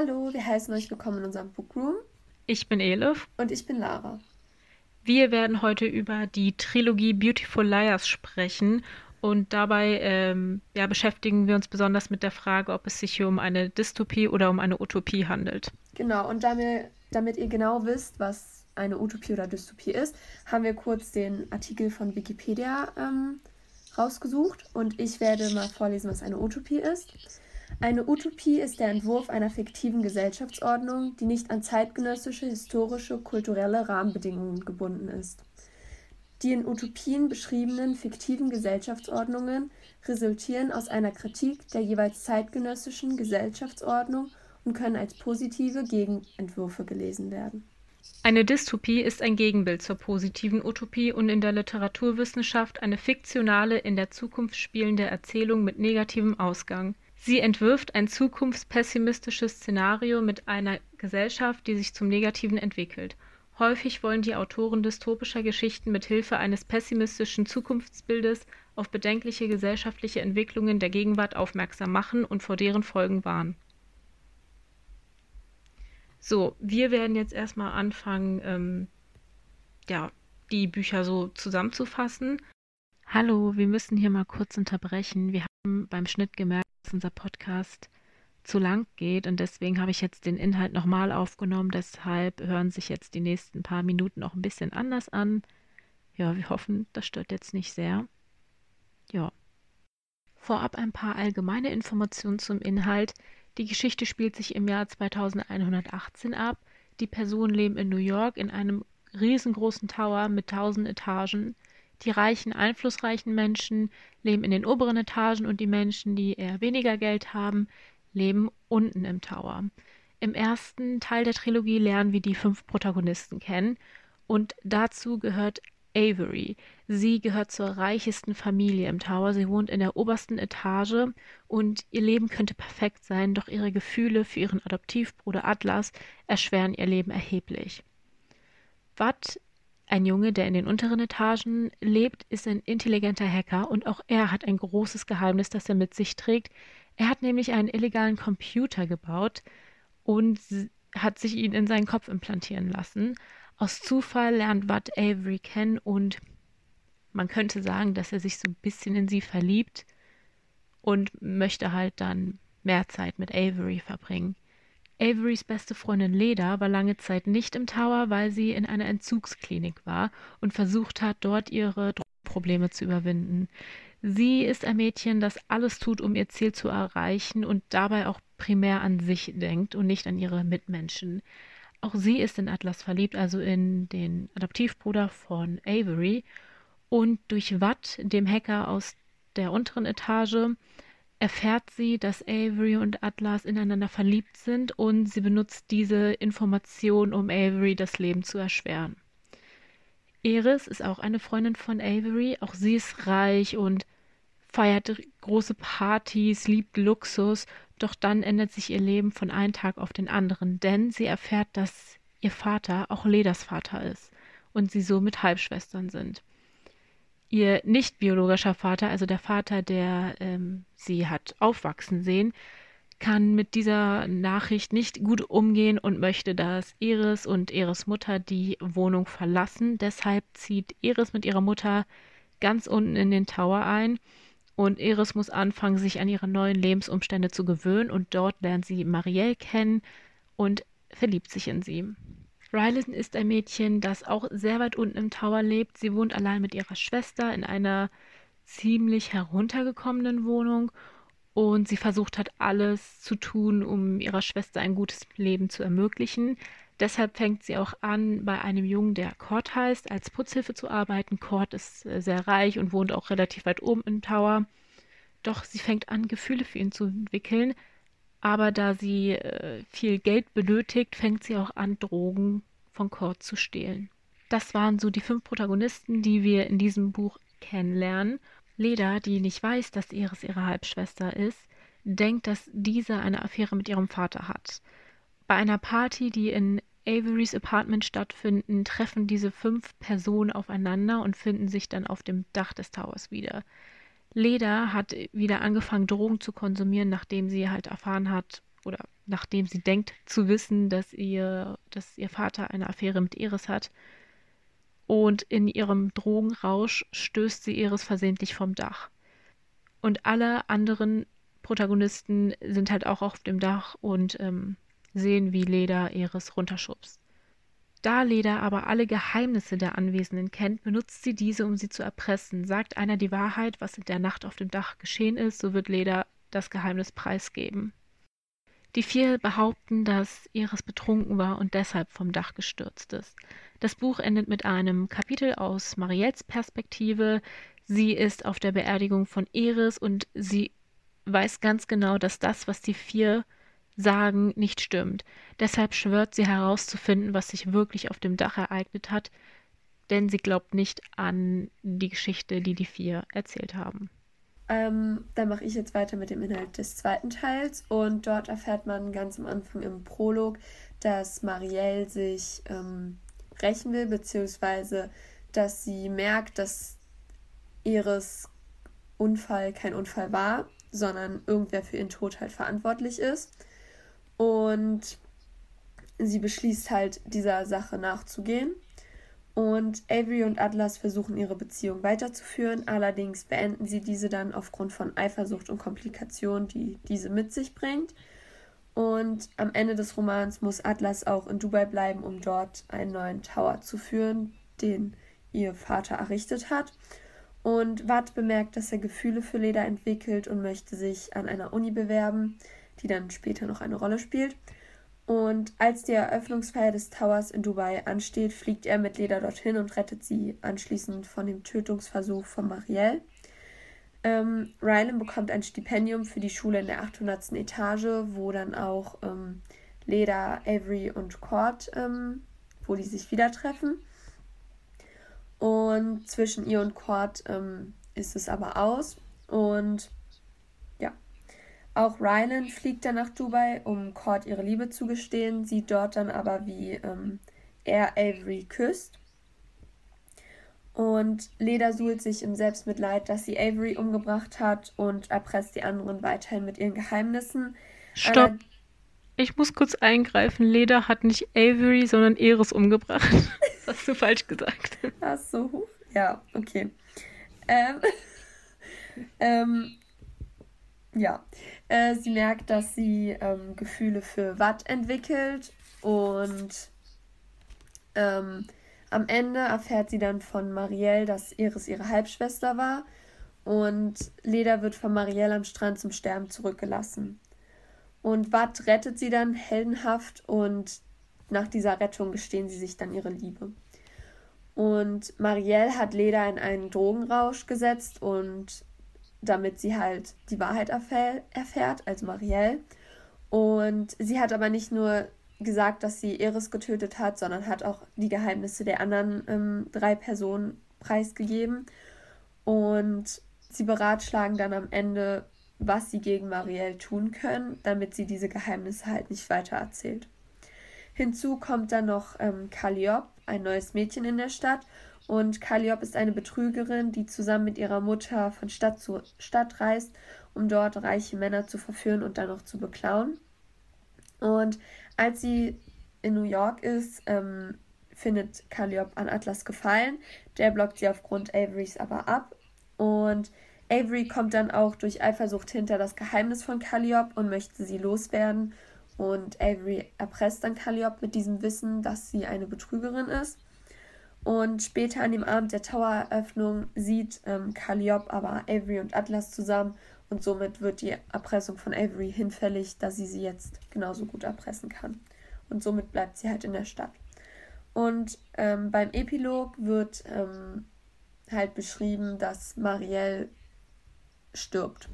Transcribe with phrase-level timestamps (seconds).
[0.00, 1.94] Hallo, wir heißen euch willkommen in unserem Bookroom.
[2.46, 3.28] Ich bin Elif.
[3.36, 4.18] Und ich bin Lara.
[5.04, 8.82] Wir werden heute über die Trilogie Beautiful Liars sprechen
[9.20, 13.28] und dabei ähm, ja, beschäftigen wir uns besonders mit der Frage, ob es sich hier
[13.28, 15.70] um eine Dystopie oder um eine Utopie handelt.
[15.96, 20.72] Genau, und damit, damit ihr genau wisst, was eine Utopie oder Dystopie ist, haben wir
[20.72, 23.40] kurz den Artikel von Wikipedia ähm,
[23.98, 27.12] rausgesucht und ich werde mal vorlesen, was eine Utopie ist.
[27.82, 34.66] Eine Utopie ist der Entwurf einer fiktiven Gesellschaftsordnung, die nicht an zeitgenössische, historische, kulturelle Rahmenbedingungen
[34.66, 35.42] gebunden ist.
[36.42, 39.70] Die in Utopien beschriebenen fiktiven Gesellschaftsordnungen
[40.06, 44.28] resultieren aus einer Kritik der jeweils zeitgenössischen Gesellschaftsordnung
[44.64, 47.64] und können als positive Gegenentwürfe gelesen werden.
[48.22, 53.96] Eine Dystopie ist ein Gegenbild zur positiven Utopie und in der Literaturwissenschaft eine fiktionale, in
[53.96, 56.94] der Zukunft spielende Erzählung mit negativem Ausgang.
[57.22, 63.14] Sie entwirft ein zukunftspessimistisches Szenario mit einer Gesellschaft, die sich zum Negativen entwickelt.
[63.58, 70.78] Häufig wollen die Autoren dystopischer Geschichten mit Hilfe eines pessimistischen Zukunftsbildes auf bedenkliche gesellschaftliche Entwicklungen
[70.78, 73.54] der Gegenwart aufmerksam machen und vor deren Folgen warnen.
[76.20, 78.88] So, wir werden jetzt erstmal anfangen, ähm,
[79.90, 80.10] ja,
[80.50, 82.40] die Bücher so zusammenzufassen.
[83.12, 85.32] Hallo, wir müssen hier mal kurz unterbrechen.
[85.32, 87.90] Wir haben beim Schnitt gemerkt, dass unser Podcast
[88.44, 91.72] zu lang geht und deswegen habe ich jetzt den Inhalt nochmal aufgenommen.
[91.72, 95.42] Deshalb hören sich jetzt die nächsten paar Minuten auch ein bisschen anders an.
[96.14, 98.06] Ja, wir hoffen, das stört jetzt nicht sehr.
[99.10, 99.32] Ja.
[100.36, 103.14] Vorab ein paar allgemeine Informationen zum Inhalt.
[103.58, 106.60] Die Geschichte spielt sich im Jahr 2118 ab.
[107.00, 108.84] Die Personen leben in New York in einem
[109.20, 111.56] riesengroßen Tower mit tausend Etagen.
[112.02, 113.90] Die reichen, einflussreichen Menschen
[114.22, 117.68] leben in den oberen Etagen und die Menschen, die eher weniger Geld haben,
[118.12, 119.64] leben unten im Tower.
[120.20, 123.78] Im ersten Teil der Trilogie lernen wir die fünf Protagonisten kennen
[124.26, 125.60] und dazu gehört
[125.96, 126.56] Avery.
[126.88, 129.32] Sie gehört zur reichesten Familie im Tower.
[129.32, 131.08] Sie wohnt in der obersten Etage
[131.48, 135.92] und ihr Leben könnte perfekt sein, doch ihre Gefühle für ihren Adoptivbruder Atlas
[136.26, 137.82] erschweren ihr Leben erheblich.
[138.96, 139.40] Watt
[139.90, 144.30] ein Junge, der in den unteren Etagen lebt, ist ein intelligenter Hacker und auch er
[144.30, 146.52] hat ein großes Geheimnis, das er mit sich trägt.
[146.96, 149.42] Er hat nämlich einen illegalen Computer gebaut
[150.04, 150.38] und
[150.94, 153.16] hat sich ihn in seinen Kopf implantieren lassen.
[153.56, 156.18] Aus Zufall lernt Watt Avery kennen und
[157.12, 159.86] man könnte sagen, dass er sich so ein bisschen in sie verliebt
[160.82, 164.36] und möchte halt dann mehr Zeit mit Avery verbringen.
[165.00, 169.86] Averys beste Freundin Leda war lange Zeit nicht im Tower, weil sie in einer Entzugsklinik
[169.86, 173.48] war und versucht hat, dort ihre Probleme zu überwinden.
[174.02, 178.20] Sie ist ein Mädchen, das alles tut, um ihr Ziel zu erreichen und dabei auch
[178.36, 181.22] primär an sich denkt und nicht an ihre Mitmenschen.
[181.80, 186.24] Auch sie ist in Atlas verliebt, also in den Adoptivbruder von Avery.
[186.90, 188.96] Und durch Watt, dem Hacker aus
[189.36, 190.48] der unteren Etage,
[191.20, 197.26] erfährt sie, dass Avery und Atlas ineinander verliebt sind und sie benutzt diese Information, um
[197.28, 198.96] Avery das Leben zu erschweren.
[200.22, 203.86] Eris ist auch eine Freundin von Avery, auch sie ist reich und
[204.48, 207.46] feiert große Partys, liebt Luxus,
[207.78, 211.48] doch dann ändert sich ihr Leben von einem Tag auf den anderen, denn sie erfährt,
[211.52, 214.10] dass ihr Vater auch Ledas Vater ist
[214.52, 216.22] und sie somit Halbschwestern sind
[217.30, 222.32] ihr nicht biologischer Vater, also der Vater, der ähm, sie hat aufwachsen sehen,
[222.98, 228.58] kann mit dieser Nachricht nicht gut umgehen und möchte, dass Iris und Iris Mutter die
[228.60, 229.78] Wohnung verlassen.
[229.78, 231.86] Deshalb zieht Iris mit ihrer Mutter
[232.40, 233.98] ganz unten in den Tower ein
[234.56, 238.84] und Iris muss anfangen, sich an ihre neuen Lebensumstände zu gewöhnen und dort lernt sie
[238.84, 239.80] Marielle kennen
[240.36, 241.84] und verliebt sich in sie.
[242.52, 245.78] Rylan ist ein Mädchen, das auch sehr weit unten im Tower lebt.
[245.78, 247.90] Sie wohnt allein mit ihrer Schwester in einer
[248.44, 250.72] ziemlich heruntergekommenen Wohnung
[251.32, 256.36] und sie versucht hat alles zu tun, um ihrer Schwester ein gutes Leben zu ermöglichen.
[256.80, 261.20] Deshalb fängt sie auch an, bei einem Jungen, der Cord heißt, als Putzhilfe zu arbeiten.
[261.20, 264.46] Cord ist äh, sehr reich und wohnt auch relativ weit oben im Tower.
[265.22, 267.54] Doch sie fängt an, Gefühle für ihn zu entwickeln,
[268.20, 272.42] aber da sie äh, viel Geld benötigt, fängt sie auch an, Drogen
[272.80, 273.90] von Kurt zu stehlen.
[274.30, 278.20] Das waren so die fünf Protagonisten, die wir in diesem Buch kennenlernen.
[278.56, 281.38] Leda, die nicht weiß, dass Iris ihre Halbschwester ist,
[281.84, 284.62] denkt, dass diese eine Affäre mit ihrem Vater hat.
[285.26, 291.48] Bei einer Party, die in Averys Apartment stattfinden, treffen diese fünf Personen aufeinander und finden
[291.48, 293.44] sich dann auf dem Dach des Towers wieder.
[294.14, 299.60] Leda hat wieder angefangen, Drogen zu konsumieren, nachdem sie halt erfahren hat, oder nachdem sie
[299.60, 303.70] denkt zu wissen, dass ihr, dass ihr Vater eine Affäre mit Iris hat.
[304.86, 308.90] Und in ihrem Drogenrausch stößt sie Iris versehentlich vom Dach.
[309.80, 311.06] Und alle anderen
[311.42, 314.56] Protagonisten sind halt auch auf dem Dach und ähm,
[314.94, 317.00] sehen, wie Leda Iris runterschubst.
[317.82, 322.44] Da Leda aber alle Geheimnisse der Anwesenden kennt, benutzt sie diese, um sie zu erpressen.
[322.44, 325.68] Sagt einer die Wahrheit, was in der Nacht auf dem Dach geschehen ist, so wird
[325.68, 327.72] Leda das Geheimnis preisgeben.
[328.76, 333.16] Die vier behaupten, dass Iris betrunken war und deshalb vom Dach gestürzt ist.
[333.58, 337.20] Das Buch endet mit einem Kapitel aus Marielles Perspektive.
[337.64, 340.52] Sie ist auf der Beerdigung von Iris und sie
[341.06, 343.24] weiß ganz genau, dass das, was die vier
[343.76, 345.04] sagen, nicht stimmt.
[345.40, 349.10] Deshalb schwört sie herauszufinden, was sich wirklich auf dem Dach ereignet hat,
[349.88, 353.90] denn sie glaubt nicht an die Geschichte, die die vier erzählt haben.
[354.50, 358.66] Ähm, dann mache ich jetzt weiter mit dem Inhalt des zweiten Teils und dort erfährt
[358.66, 360.38] man ganz am Anfang im Prolog,
[360.80, 362.98] dass Marielle sich ähm,
[363.40, 364.90] rächen will, beziehungsweise
[365.30, 366.76] dass sie merkt, dass
[367.62, 368.28] Iris
[368.98, 373.30] Unfall kein Unfall war, sondern irgendwer für ihren Tod halt verantwortlich ist.
[374.16, 374.98] Und
[375.98, 378.56] sie beschließt halt, dieser Sache nachzugehen.
[379.34, 384.96] Und Avery und Atlas versuchen ihre Beziehung weiterzuführen, allerdings beenden sie diese dann aufgrund von
[384.96, 387.94] Eifersucht und Komplikationen, die diese mit sich bringt.
[388.74, 393.22] Und am Ende des Romans muss Atlas auch in Dubai bleiben, um dort einen neuen
[393.22, 394.94] Tower zu führen, den
[395.32, 396.72] ihr Vater errichtet hat.
[397.42, 401.70] Und Watt bemerkt, dass er Gefühle für Leda entwickelt und möchte sich an einer Uni
[401.70, 402.36] bewerben
[402.82, 404.36] die dann später noch eine Rolle spielt.
[405.10, 409.76] Und als die Eröffnungsfeier des Towers in Dubai ansteht, fliegt er mit Leda dorthin und
[409.76, 413.00] rettet sie anschließend von dem Tötungsversuch von Marielle.
[414.04, 417.32] Ähm, Rylan bekommt ein Stipendium für die Schule in der 800.
[417.32, 419.42] Etage, wo dann auch ähm,
[419.84, 422.22] Leda, Avery und Cord, ähm,
[422.68, 423.80] wo die sich wieder treffen.
[425.40, 428.96] Und zwischen ihr und Cord ähm, ist es aber aus.
[429.26, 429.90] Und
[431.74, 436.10] auch Rylan fliegt dann nach Dubai, um Cord ihre Liebe zu gestehen, sieht dort dann
[436.10, 437.20] aber, wie ähm,
[437.64, 438.98] er Avery küsst.
[440.72, 446.02] Und Leda suhlt sich im Selbstmitleid, dass sie Avery umgebracht hat und erpresst die anderen
[446.02, 447.56] weiterhin mit ihren Geheimnissen.
[447.94, 448.32] Stopp.
[448.32, 448.38] Äh,
[449.16, 450.46] ich muss kurz eingreifen.
[450.46, 453.10] Leda hat nicht Avery, sondern Eris umgebracht.
[453.66, 454.78] Das hast du falsch gesagt.
[455.00, 455.68] Ach so.
[455.94, 456.70] Ja, okay.
[457.46, 457.80] Ähm,
[459.20, 459.79] ähm,
[460.94, 461.24] ja.
[461.68, 465.52] Äh, sie merkt, dass sie ähm, Gefühle für Watt entwickelt
[465.82, 466.70] und
[467.94, 468.46] ähm,
[468.90, 472.84] am Ende erfährt sie dann von Marielle, dass Iris ihre Halbschwester war
[473.44, 477.20] und Leda wird von Marielle am Strand zum Sterben zurückgelassen.
[478.02, 480.80] Und Watt rettet sie dann heldenhaft und
[481.28, 483.52] nach dieser Rettung gestehen sie sich dann ihre Liebe.
[484.54, 488.64] Und Marielle hat Leda in einen Drogenrausch gesetzt und
[489.22, 492.58] damit sie halt die Wahrheit erfährt, als Marielle.
[493.28, 495.08] Und sie hat aber nicht nur
[495.38, 499.94] gesagt, dass sie Iris getötet hat, sondern hat auch die Geheimnisse der anderen ähm, drei
[499.94, 501.66] Personen preisgegeben.
[502.44, 505.26] Und sie beratschlagen dann am Ende,
[505.58, 510.08] was sie gegen Marielle tun können, damit sie diese Geheimnisse halt nicht weiter erzählt.
[510.94, 514.66] Hinzu kommt dann noch ähm, Calliope, ein neues Mädchen in der Stadt,
[515.10, 519.92] und Calliope ist eine Betrügerin, die zusammen mit ihrer Mutter von Stadt zu Stadt reist,
[520.34, 523.18] um dort reiche Männer zu verführen und dann noch zu beklauen.
[524.20, 524.60] Und
[524.96, 525.58] als sie
[526.02, 527.58] in New York ist, ähm,
[527.92, 529.98] findet Calliope an Atlas gefallen.
[530.38, 532.36] Der blockt sie aufgrund Averys aber ab.
[532.76, 533.32] Und
[533.68, 538.54] Avery kommt dann auch durch Eifersucht hinter das Geheimnis von Calliope und möchte sie loswerden.
[538.96, 543.40] Und Avery erpresst dann Calliope mit diesem Wissen, dass sie eine Betrügerin ist.
[544.22, 549.74] Und später an dem Abend der Towereröffnung sieht ähm, Calliope aber Avery und Atlas zusammen
[550.10, 554.68] und somit wird die Erpressung von Avery hinfällig, da sie sie jetzt genauso gut erpressen
[554.68, 555.00] kann.
[555.48, 556.92] Und somit bleibt sie halt in der Stadt.
[557.72, 560.66] Und ähm, beim Epilog wird ähm,
[561.30, 563.28] halt beschrieben, dass Marielle
[564.34, 564.88] stirbt.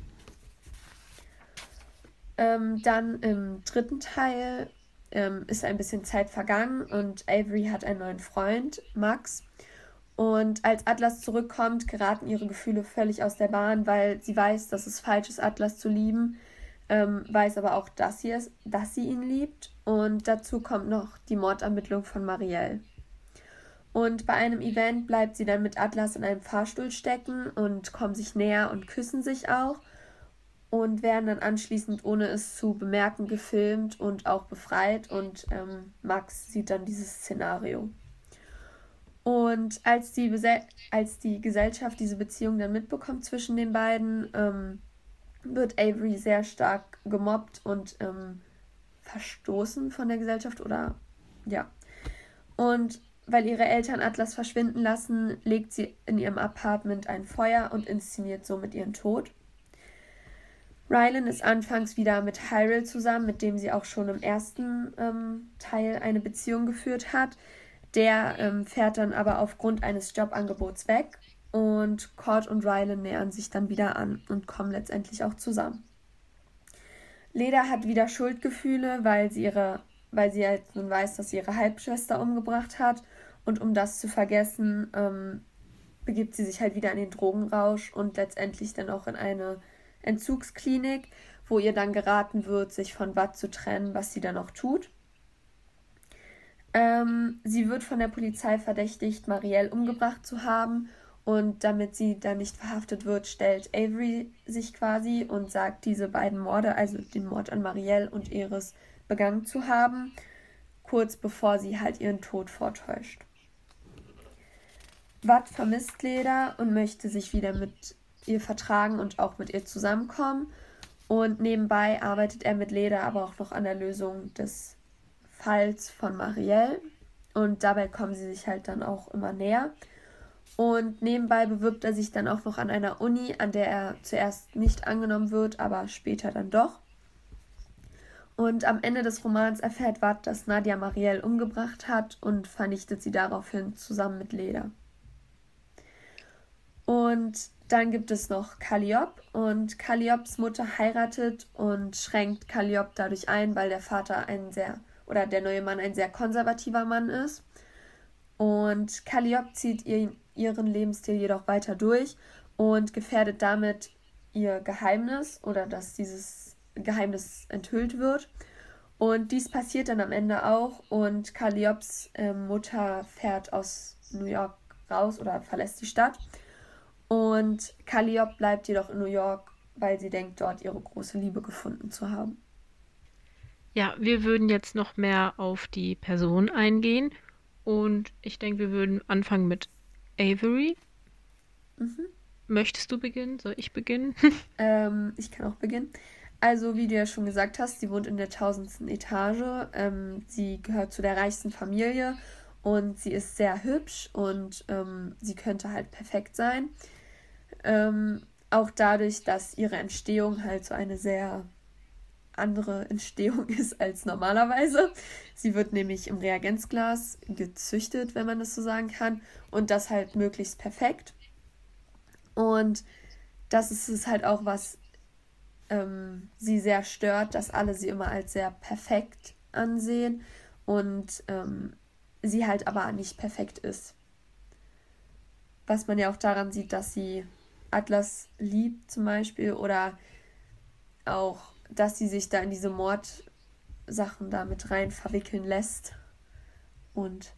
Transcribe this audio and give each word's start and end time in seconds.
Ähm, 2.37 2.83
dann 2.83 3.21
im 3.21 3.65
dritten 3.65 4.01
Teil 4.01 4.69
ähm, 5.17 5.45
ist 5.49 5.65
ein 5.65 5.79
bisschen 5.79 6.05
Zeit 6.05 6.29
vergangen 6.29 6.83
und 6.83 7.25
Avery 7.27 7.65
hat 7.65 7.85
einen 7.85 8.01
neuen 8.01 8.19
Freund, 8.21 8.83
Max. 8.95 9.43
Und 10.15 10.65
als 10.65 10.87
Atlas 10.87 11.23
zurückkommt, 11.23 11.89
geraten 11.89 12.27
ihre 12.27 12.47
Gefühle 12.47 12.85
völlig 12.85 13.23
aus 13.23 13.37
der 13.37 13.49
Bahn, 13.49 13.87
weil 13.87 14.23
sie 14.23 14.37
weiß, 14.37 14.69
dass 14.69 14.87
es 14.87 15.01
falsch 15.01 15.29
ist, 15.31 15.43
Atlas 15.43 15.79
zu 15.79 15.89
lieben, 15.89 16.37
ähm, 16.89 17.25
weiß 17.31 17.59
aber 17.59 17.75
auch, 17.75 17.89
dass 17.89 18.21
sie, 18.21 18.31
es, 18.31 18.51
dass 18.65 18.95
sie 18.95 19.09
ihn 19.09 19.23
liebt. 19.23 19.73
Und 19.85 20.29
dazu 20.29 20.61
kommt 20.61 20.89
noch 20.89 21.19
die 21.29 21.37
Mordermittlung 21.37 22.05
von 22.05 22.25
Marielle. 22.25 22.81
Und 23.93 24.27
bei 24.27 24.35
einem 24.35 24.61
Event 24.61 25.07
bleibt 25.07 25.37
sie 25.37 25.47
dann 25.47 25.63
mit 25.63 25.81
Atlas 25.81 26.17
in 26.17 26.25
einem 26.25 26.43
Fahrstuhl 26.43 26.91
stecken 26.91 27.49
und 27.49 27.95
kommen 27.95 28.15
sich 28.15 28.35
näher 28.35 28.71
und 28.71 28.87
küssen 28.87 29.23
sich 29.23 29.49
auch. 29.49 29.81
Und 30.71 31.03
werden 31.03 31.27
dann 31.27 31.39
anschließend, 31.39 32.05
ohne 32.05 32.29
es 32.29 32.57
zu 32.57 32.75
bemerken, 32.75 33.29
gefilmt 33.29 34.01
und 34.01 34.27
auch 34.27 34.45
befreit. 34.45 35.11
Und 35.11 35.47
ähm, 35.51 35.93
Max 36.03 36.53
sieht 36.53 36.71
dann 36.71 36.85
dieses 36.85 37.21
Szenario. 37.21 37.89
Und 39.23 39.81
als 39.85 40.13
die, 40.13 40.33
als 40.91 41.19
die 41.19 41.41
Gesellschaft 41.41 41.99
diese 41.99 42.17
Beziehung 42.17 42.59
dann 42.59 42.73
mitbekommt 42.73 43.25
zwischen 43.25 43.57
den 43.57 43.73
beiden, 43.73 44.31
ähm, 44.35 44.79
wird 45.43 45.79
Avery 45.81 46.17
sehr 46.17 46.45
stark 46.45 46.99
gemobbt 47.05 47.61
und 47.65 47.97
ähm, 48.01 48.41
verstoßen 49.03 49.91
von 49.91 50.09
der 50.09 50.19
Gesellschaft 50.19 50.61
oder 50.61 50.95
ja. 51.45 51.71
Und 52.57 53.01
weil 53.27 53.47
ihre 53.47 53.65
Eltern 53.65 54.01
Atlas 54.01 54.35
verschwinden 54.35 54.81
lassen, 54.81 55.39
legt 55.43 55.73
sie 55.73 55.97
in 56.07 56.19
ihrem 56.19 56.39
Apartment 56.39 57.09
ein 57.09 57.25
Feuer 57.25 57.71
und 57.73 57.87
inszeniert 57.87 58.47
somit 58.47 58.75
ihren 58.75 58.93
Tod. 58.93 59.33
Rylan 60.89 61.27
ist 61.27 61.43
anfangs 61.43 61.97
wieder 61.97 62.23
mit 62.23 62.51
Hyrule 62.51 62.85
zusammen, 62.85 63.27
mit 63.27 63.43
dem 63.43 63.59
sie 63.59 63.73
auch 63.73 63.85
schon 63.85 64.09
im 64.09 64.23
ersten 64.23 64.95
ähm, 64.99 65.51
Teil 65.59 65.99
eine 66.03 66.21
Beziehung 66.21 66.67
geführt 66.67 67.13
hat. 67.13 67.37
Der 67.95 68.37
ähm, 68.39 68.67
fährt 68.67 68.99
dann 68.99 69.13
aber 69.13 69.41
aufgrund 69.41 69.83
eines 69.83 70.15
Jobangebots 70.15 70.87
weg 70.87 71.19
und 71.51 72.15
Cord 72.17 72.47
und 72.47 72.65
Rylan 72.65 73.03
nähern 73.03 73.33
sich 73.33 73.51
dann 73.51 73.69
wieder 73.69 73.97
an 73.97 74.23
und 74.29 74.47
kommen 74.47 74.71
letztendlich 74.71 75.25
auch 75.25 75.35
zusammen. 75.35 75.83
Leda 77.33 77.65
hat 77.65 77.85
wieder 77.85 78.09
Schuldgefühle, 78.09 79.01
weil 79.03 79.31
sie 79.31 79.43
ihre, 79.45 79.81
weil 80.11 80.33
sie 80.33 80.47
halt 80.47 80.63
nun 80.75 80.89
weiß, 80.89 81.17
dass 81.17 81.31
sie 81.31 81.37
ihre 81.37 81.57
Halbschwester 81.57 82.21
umgebracht 82.21 82.79
hat. 82.79 83.03
Und 83.45 83.61
um 83.61 83.75
das 83.75 84.01
zu 84.01 84.09
vergessen, 84.09 84.91
ähm, 84.95 85.45
begibt 86.05 86.35
sie 86.35 86.45
sich 86.45 86.61
halt 86.61 86.75
wieder 86.75 86.93
in 86.93 86.99
den 86.99 87.11
Drogenrausch 87.11 87.93
und 87.93 88.17
letztendlich 88.17 88.75
dann 88.75 88.91
auch 88.91 89.07
in 89.07 89.17
eine 89.17 89.59
Entzugsklinik, 90.07 91.09
wo 91.49 91.59
ihr 91.59 91.73
dann 91.73 91.93
geraten 91.93 92.47
wird, 92.47 92.73
sich 92.73 92.95
von 92.95 93.17
Watt 93.17 93.37
zu 93.37 93.51
trennen, 93.51 93.95
was 93.95 94.13
sie 94.13 94.21
dann 94.21 94.37
auch 94.37 94.51
tut. 94.51 94.91
Ähm, 96.75 97.41
sie 97.45 97.69
wird 97.69 97.83
von 97.83 97.99
der 97.99 98.09
Polizei 98.09 98.59
verdächtigt, 98.59 99.29
Marielle 99.29 99.71
umgebracht 99.71 100.27
zu 100.27 100.43
haben. 100.43 100.89
Und 101.25 101.65
damit 101.65 101.97
sie 101.97 102.21
dann 102.21 102.39
nicht 102.39 102.57
verhaftet 102.57 103.05
wird, 103.05 103.27
stellt 103.27 103.75
Avery 103.75 104.31
sich 104.47 104.75
quasi 104.75 105.25
und 105.29 105.51
sagt, 105.51 105.85
diese 105.85 106.09
beiden 106.09 106.39
Morde, 106.39 106.77
also 106.77 106.99
den 106.99 107.27
Mord 107.27 107.51
an 107.51 107.63
Marielle 107.63 108.11
und 108.11 108.31
Eris, 108.31 108.75
begangen 109.09 109.45
zu 109.45 109.67
haben, 109.67 110.13
kurz 110.85 111.17
bevor 111.17 111.59
sie 111.59 111.81
halt 111.81 112.01
ihren 112.01 112.21
Tod 112.21 112.49
vortäuscht. 112.49 113.23
Watt 115.23 115.49
vermisst 115.49 116.03
Leda 116.03 116.55
und 116.59 116.73
möchte 116.73 117.09
sich 117.09 117.33
wieder 117.33 117.53
mit 117.53 117.97
ihr 118.29 118.41
vertragen 118.41 118.99
und 118.99 119.19
auch 119.19 119.39
mit 119.39 119.51
ihr 119.51 119.65
zusammenkommen. 119.65 120.53
Und 121.09 121.41
nebenbei 121.41 122.03
arbeitet 122.03 122.45
er 122.45 122.55
mit 122.55 122.71
Leda 122.71 123.01
aber 123.03 123.25
auch 123.25 123.39
noch 123.39 123.53
an 123.53 123.65
der 123.65 123.75
Lösung 123.75 124.33
des 124.35 124.77
Falls 125.31 125.91
von 125.91 126.17
Marielle. 126.17 126.81
Und 127.35 127.63
dabei 127.63 127.87
kommen 127.89 128.15
sie 128.15 128.27
sich 128.27 128.47
halt 128.47 128.69
dann 128.69 128.83
auch 128.83 129.09
immer 129.09 129.33
näher. 129.33 129.71
Und 130.57 131.03
nebenbei 131.03 131.47
bewirbt 131.47 131.85
er 131.85 131.93
sich 131.93 132.13
dann 132.13 132.29
auch 132.29 132.45
noch 132.45 132.57
an 132.57 132.71
einer 132.71 133.01
Uni, 133.01 133.35
an 133.39 133.53
der 133.53 133.69
er 133.69 133.97
zuerst 134.03 134.57
nicht 134.57 134.87
angenommen 134.87 135.31
wird, 135.31 135.61
aber 135.61 135.87
später 135.87 136.31
dann 136.31 136.51
doch. 136.51 136.81
Und 138.37 138.65
am 138.65 138.81
Ende 138.83 139.03
des 139.03 139.25
Romans 139.25 139.61
erfährt 139.61 140.03
Watt, 140.03 140.27
dass 140.27 140.47
Nadia 140.47 140.77
Marielle 140.77 141.23
umgebracht 141.23 141.89
hat 141.89 142.19
und 142.21 142.47
vernichtet 142.47 143.03
sie 143.03 143.11
daraufhin 143.11 143.77
zusammen 143.77 144.19
mit 144.19 144.33
Leda. 144.33 144.71
Und 146.85 147.51
dann 147.69 147.91
gibt 147.91 148.11
es 148.11 148.29
noch 148.29 148.59
Calliope 148.59 149.21
und 149.33 149.79
Calliopes 149.79 150.39
Mutter 150.39 150.79
heiratet 150.79 151.49
und 151.55 151.97
schränkt 151.97 152.49
Calliope 152.49 152.93
dadurch 152.95 153.29
ein, 153.29 153.57
weil 153.57 153.69
der 153.69 153.81
Vater 153.81 154.29
ein 154.29 154.53
sehr 154.53 154.79
oder 155.07 155.27
der 155.27 155.41
neue 155.41 155.63
Mann 155.63 155.81
ein 155.81 155.95
sehr 155.95 156.09
konservativer 156.09 156.85
Mann 156.85 157.09
ist. 157.09 157.45
Und 158.37 159.05
Calliope 159.07 159.53
zieht 159.53 159.87
ihr, 159.87 160.13
ihren 160.35 160.67
Lebensstil 160.67 161.15
jedoch 161.15 161.49
weiter 161.49 161.75
durch 161.75 162.17
und 162.57 162.93
gefährdet 162.93 163.43
damit 163.43 163.91
ihr 164.33 164.61
Geheimnis 164.61 165.41
oder 165.43 165.67
dass 165.67 165.95
dieses 165.95 166.57
Geheimnis 166.75 167.47
enthüllt 167.49 167.99
wird. 167.99 168.29
Und 168.99 169.33
dies 169.33 169.51
passiert 169.51 169.89
dann 169.89 170.01
am 170.01 170.13
Ende 170.13 170.45
auch 170.47 170.83
und 170.89 171.35
Calliopes 171.35 172.11
äh, 172.15 172.33
Mutter 172.33 173.05
fährt 173.05 173.53
aus 173.53 173.97
New 174.13 174.25
York 174.27 174.57
raus 174.91 175.19
oder 175.19 175.41
verlässt 175.43 175.81
die 175.81 175.87
Stadt 175.87 176.19
und 177.09 177.75
Calliope 177.85 178.35
bleibt 178.39 178.69
jedoch 178.69 178.91
in 178.91 178.99
New 178.99 179.07
York, 179.07 179.51
weil 179.77 180.01
sie 180.01 180.11
denkt, 180.11 180.41
dort 180.41 180.63
ihre 180.63 180.81
große 180.81 181.19
Liebe 181.19 181.43
gefunden 181.43 181.91
zu 181.91 182.11
haben. 182.11 182.39
Ja, 183.75 183.95
wir 183.99 184.25
würden 184.25 184.49
jetzt 184.49 184.75
noch 184.75 184.97
mehr 184.97 185.35
auf 185.37 185.67
die 185.69 185.95
Person 185.95 186.49
eingehen. 186.49 187.11
Und 187.63 188.13
ich 188.23 188.39
denke, 188.39 188.59
wir 188.59 188.71
würden 188.71 189.03
anfangen 189.09 189.49
mit 189.49 189.69
Avery. 190.19 190.77
Mhm. 191.77 192.07
Möchtest 192.47 192.91
du 192.91 192.99
beginnen? 192.99 193.39
Soll 193.39 193.55
ich 193.57 193.73
beginnen? 193.73 194.15
ähm, 194.59 195.13
ich 195.17 195.31
kann 195.31 195.53
auch 195.53 195.57
beginnen. 195.57 195.91
Also, 196.41 196.77
wie 196.77 196.87
du 196.87 196.95
ja 196.95 197.07
schon 197.07 197.27
gesagt 197.27 197.59
hast, 197.59 197.81
sie 197.81 197.91
wohnt 197.91 198.07
in 198.07 198.17
der 198.17 198.31
tausendsten 198.31 198.89
Etage. 198.89 199.69
Ähm, 199.73 200.23
sie 200.27 200.63
gehört 200.63 200.93
zu 200.93 201.03
der 201.03 201.17
reichsten 201.17 201.51
Familie 201.51 202.17
und 202.63 202.99
sie 202.99 203.13
ist 203.13 203.37
sehr 203.37 203.63
hübsch 203.63 204.11
und 204.13 204.65
ähm, 204.69 205.17
sie 205.21 205.35
könnte 205.35 205.71
halt 205.71 205.91
perfekt 205.91 206.37
sein. 206.37 206.71
Ähm, 207.67 208.23
auch 208.49 208.71
dadurch, 208.71 209.25
dass 209.25 209.59
ihre 209.59 209.77
Entstehung 209.77 210.45
halt 210.45 210.65
so 210.65 210.73
eine 210.73 210.97
sehr 210.97 211.45
andere 212.37 212.89
Entstehung 212.89 213.49
ist 213.51 213.81
als 213.81 214.05
normalerweise. 214.05 214.93
Sie 215.35 215.55
wird 215.55 215.73
nämlich 215.73 216.09
im 216.09 216.19
Reagenzglas 216.19 217.19
gezüchtet, 217.29 218.15
wenn 218.15 218.27
man 218.27 218.39
das 218.39 218.55
so 218.55 218.63
sagen 218.63 218.89
kann, 218.89 219.21
und 219.51 219.71
das 219.71 219.91
halt 219.91 220.15
möglichst 220.15 220.59
perfekt. 220.59 221.13
Und 222.35 222.85
das 223.49 223.71
ist 223.71 223.89
es 223.89 224.07
halt 224.07 224.25
auch, 224.25 224.45
was 224.45 224.79
ähm, 225.69 226.31
sie 226.39 226.61
sehr 226.61 226.85
stört, 226.85 227.35
dass 227.35 227.51
alle 227.51 227.75
sie 227.75 227.89
immer 227.89 228.09
als 228.09 228.33
sehr 228.33 228.53
perfekt 228.53 229.35
ansehen 229.53 230.23
und 230.67 231.25
ähm, 231.29 231.75
sie 232.23 232.47
halt 232.47 232.69
aber 232.69 232.93
nicht 232.93 233.19
perfekt 233.19 233.59
ist. 233.59 233.95
Was 235.67 235.89
man 235.89 235.99
ja 235.99 236.11
auch 236.11 236.17
daran 236.17 236.53
sieht, 236.53 236.73
dass 236.73 236.95
sie 236.95 237.27
Atlas 237.71 238.29
liebt 238.39 238.91
zum 238.91 239.05
Beispiel 239.05 239.53
oder 239.53 239.99
auch, 241.05 241.53
dass 241.71 241.99
sie 241.99 242.09
sich 242.09 242.29
da 242.29 242.41
in 242.41 242.51
diese 242.51 242.71
Mordsachen 242.71 244.31
da 244.31 244.45
mit 244.45 244.71
rein 244.71 244.91
verwickeln 244.91 245.45
lässt. 245.45 245.95
Und 246.95 247.35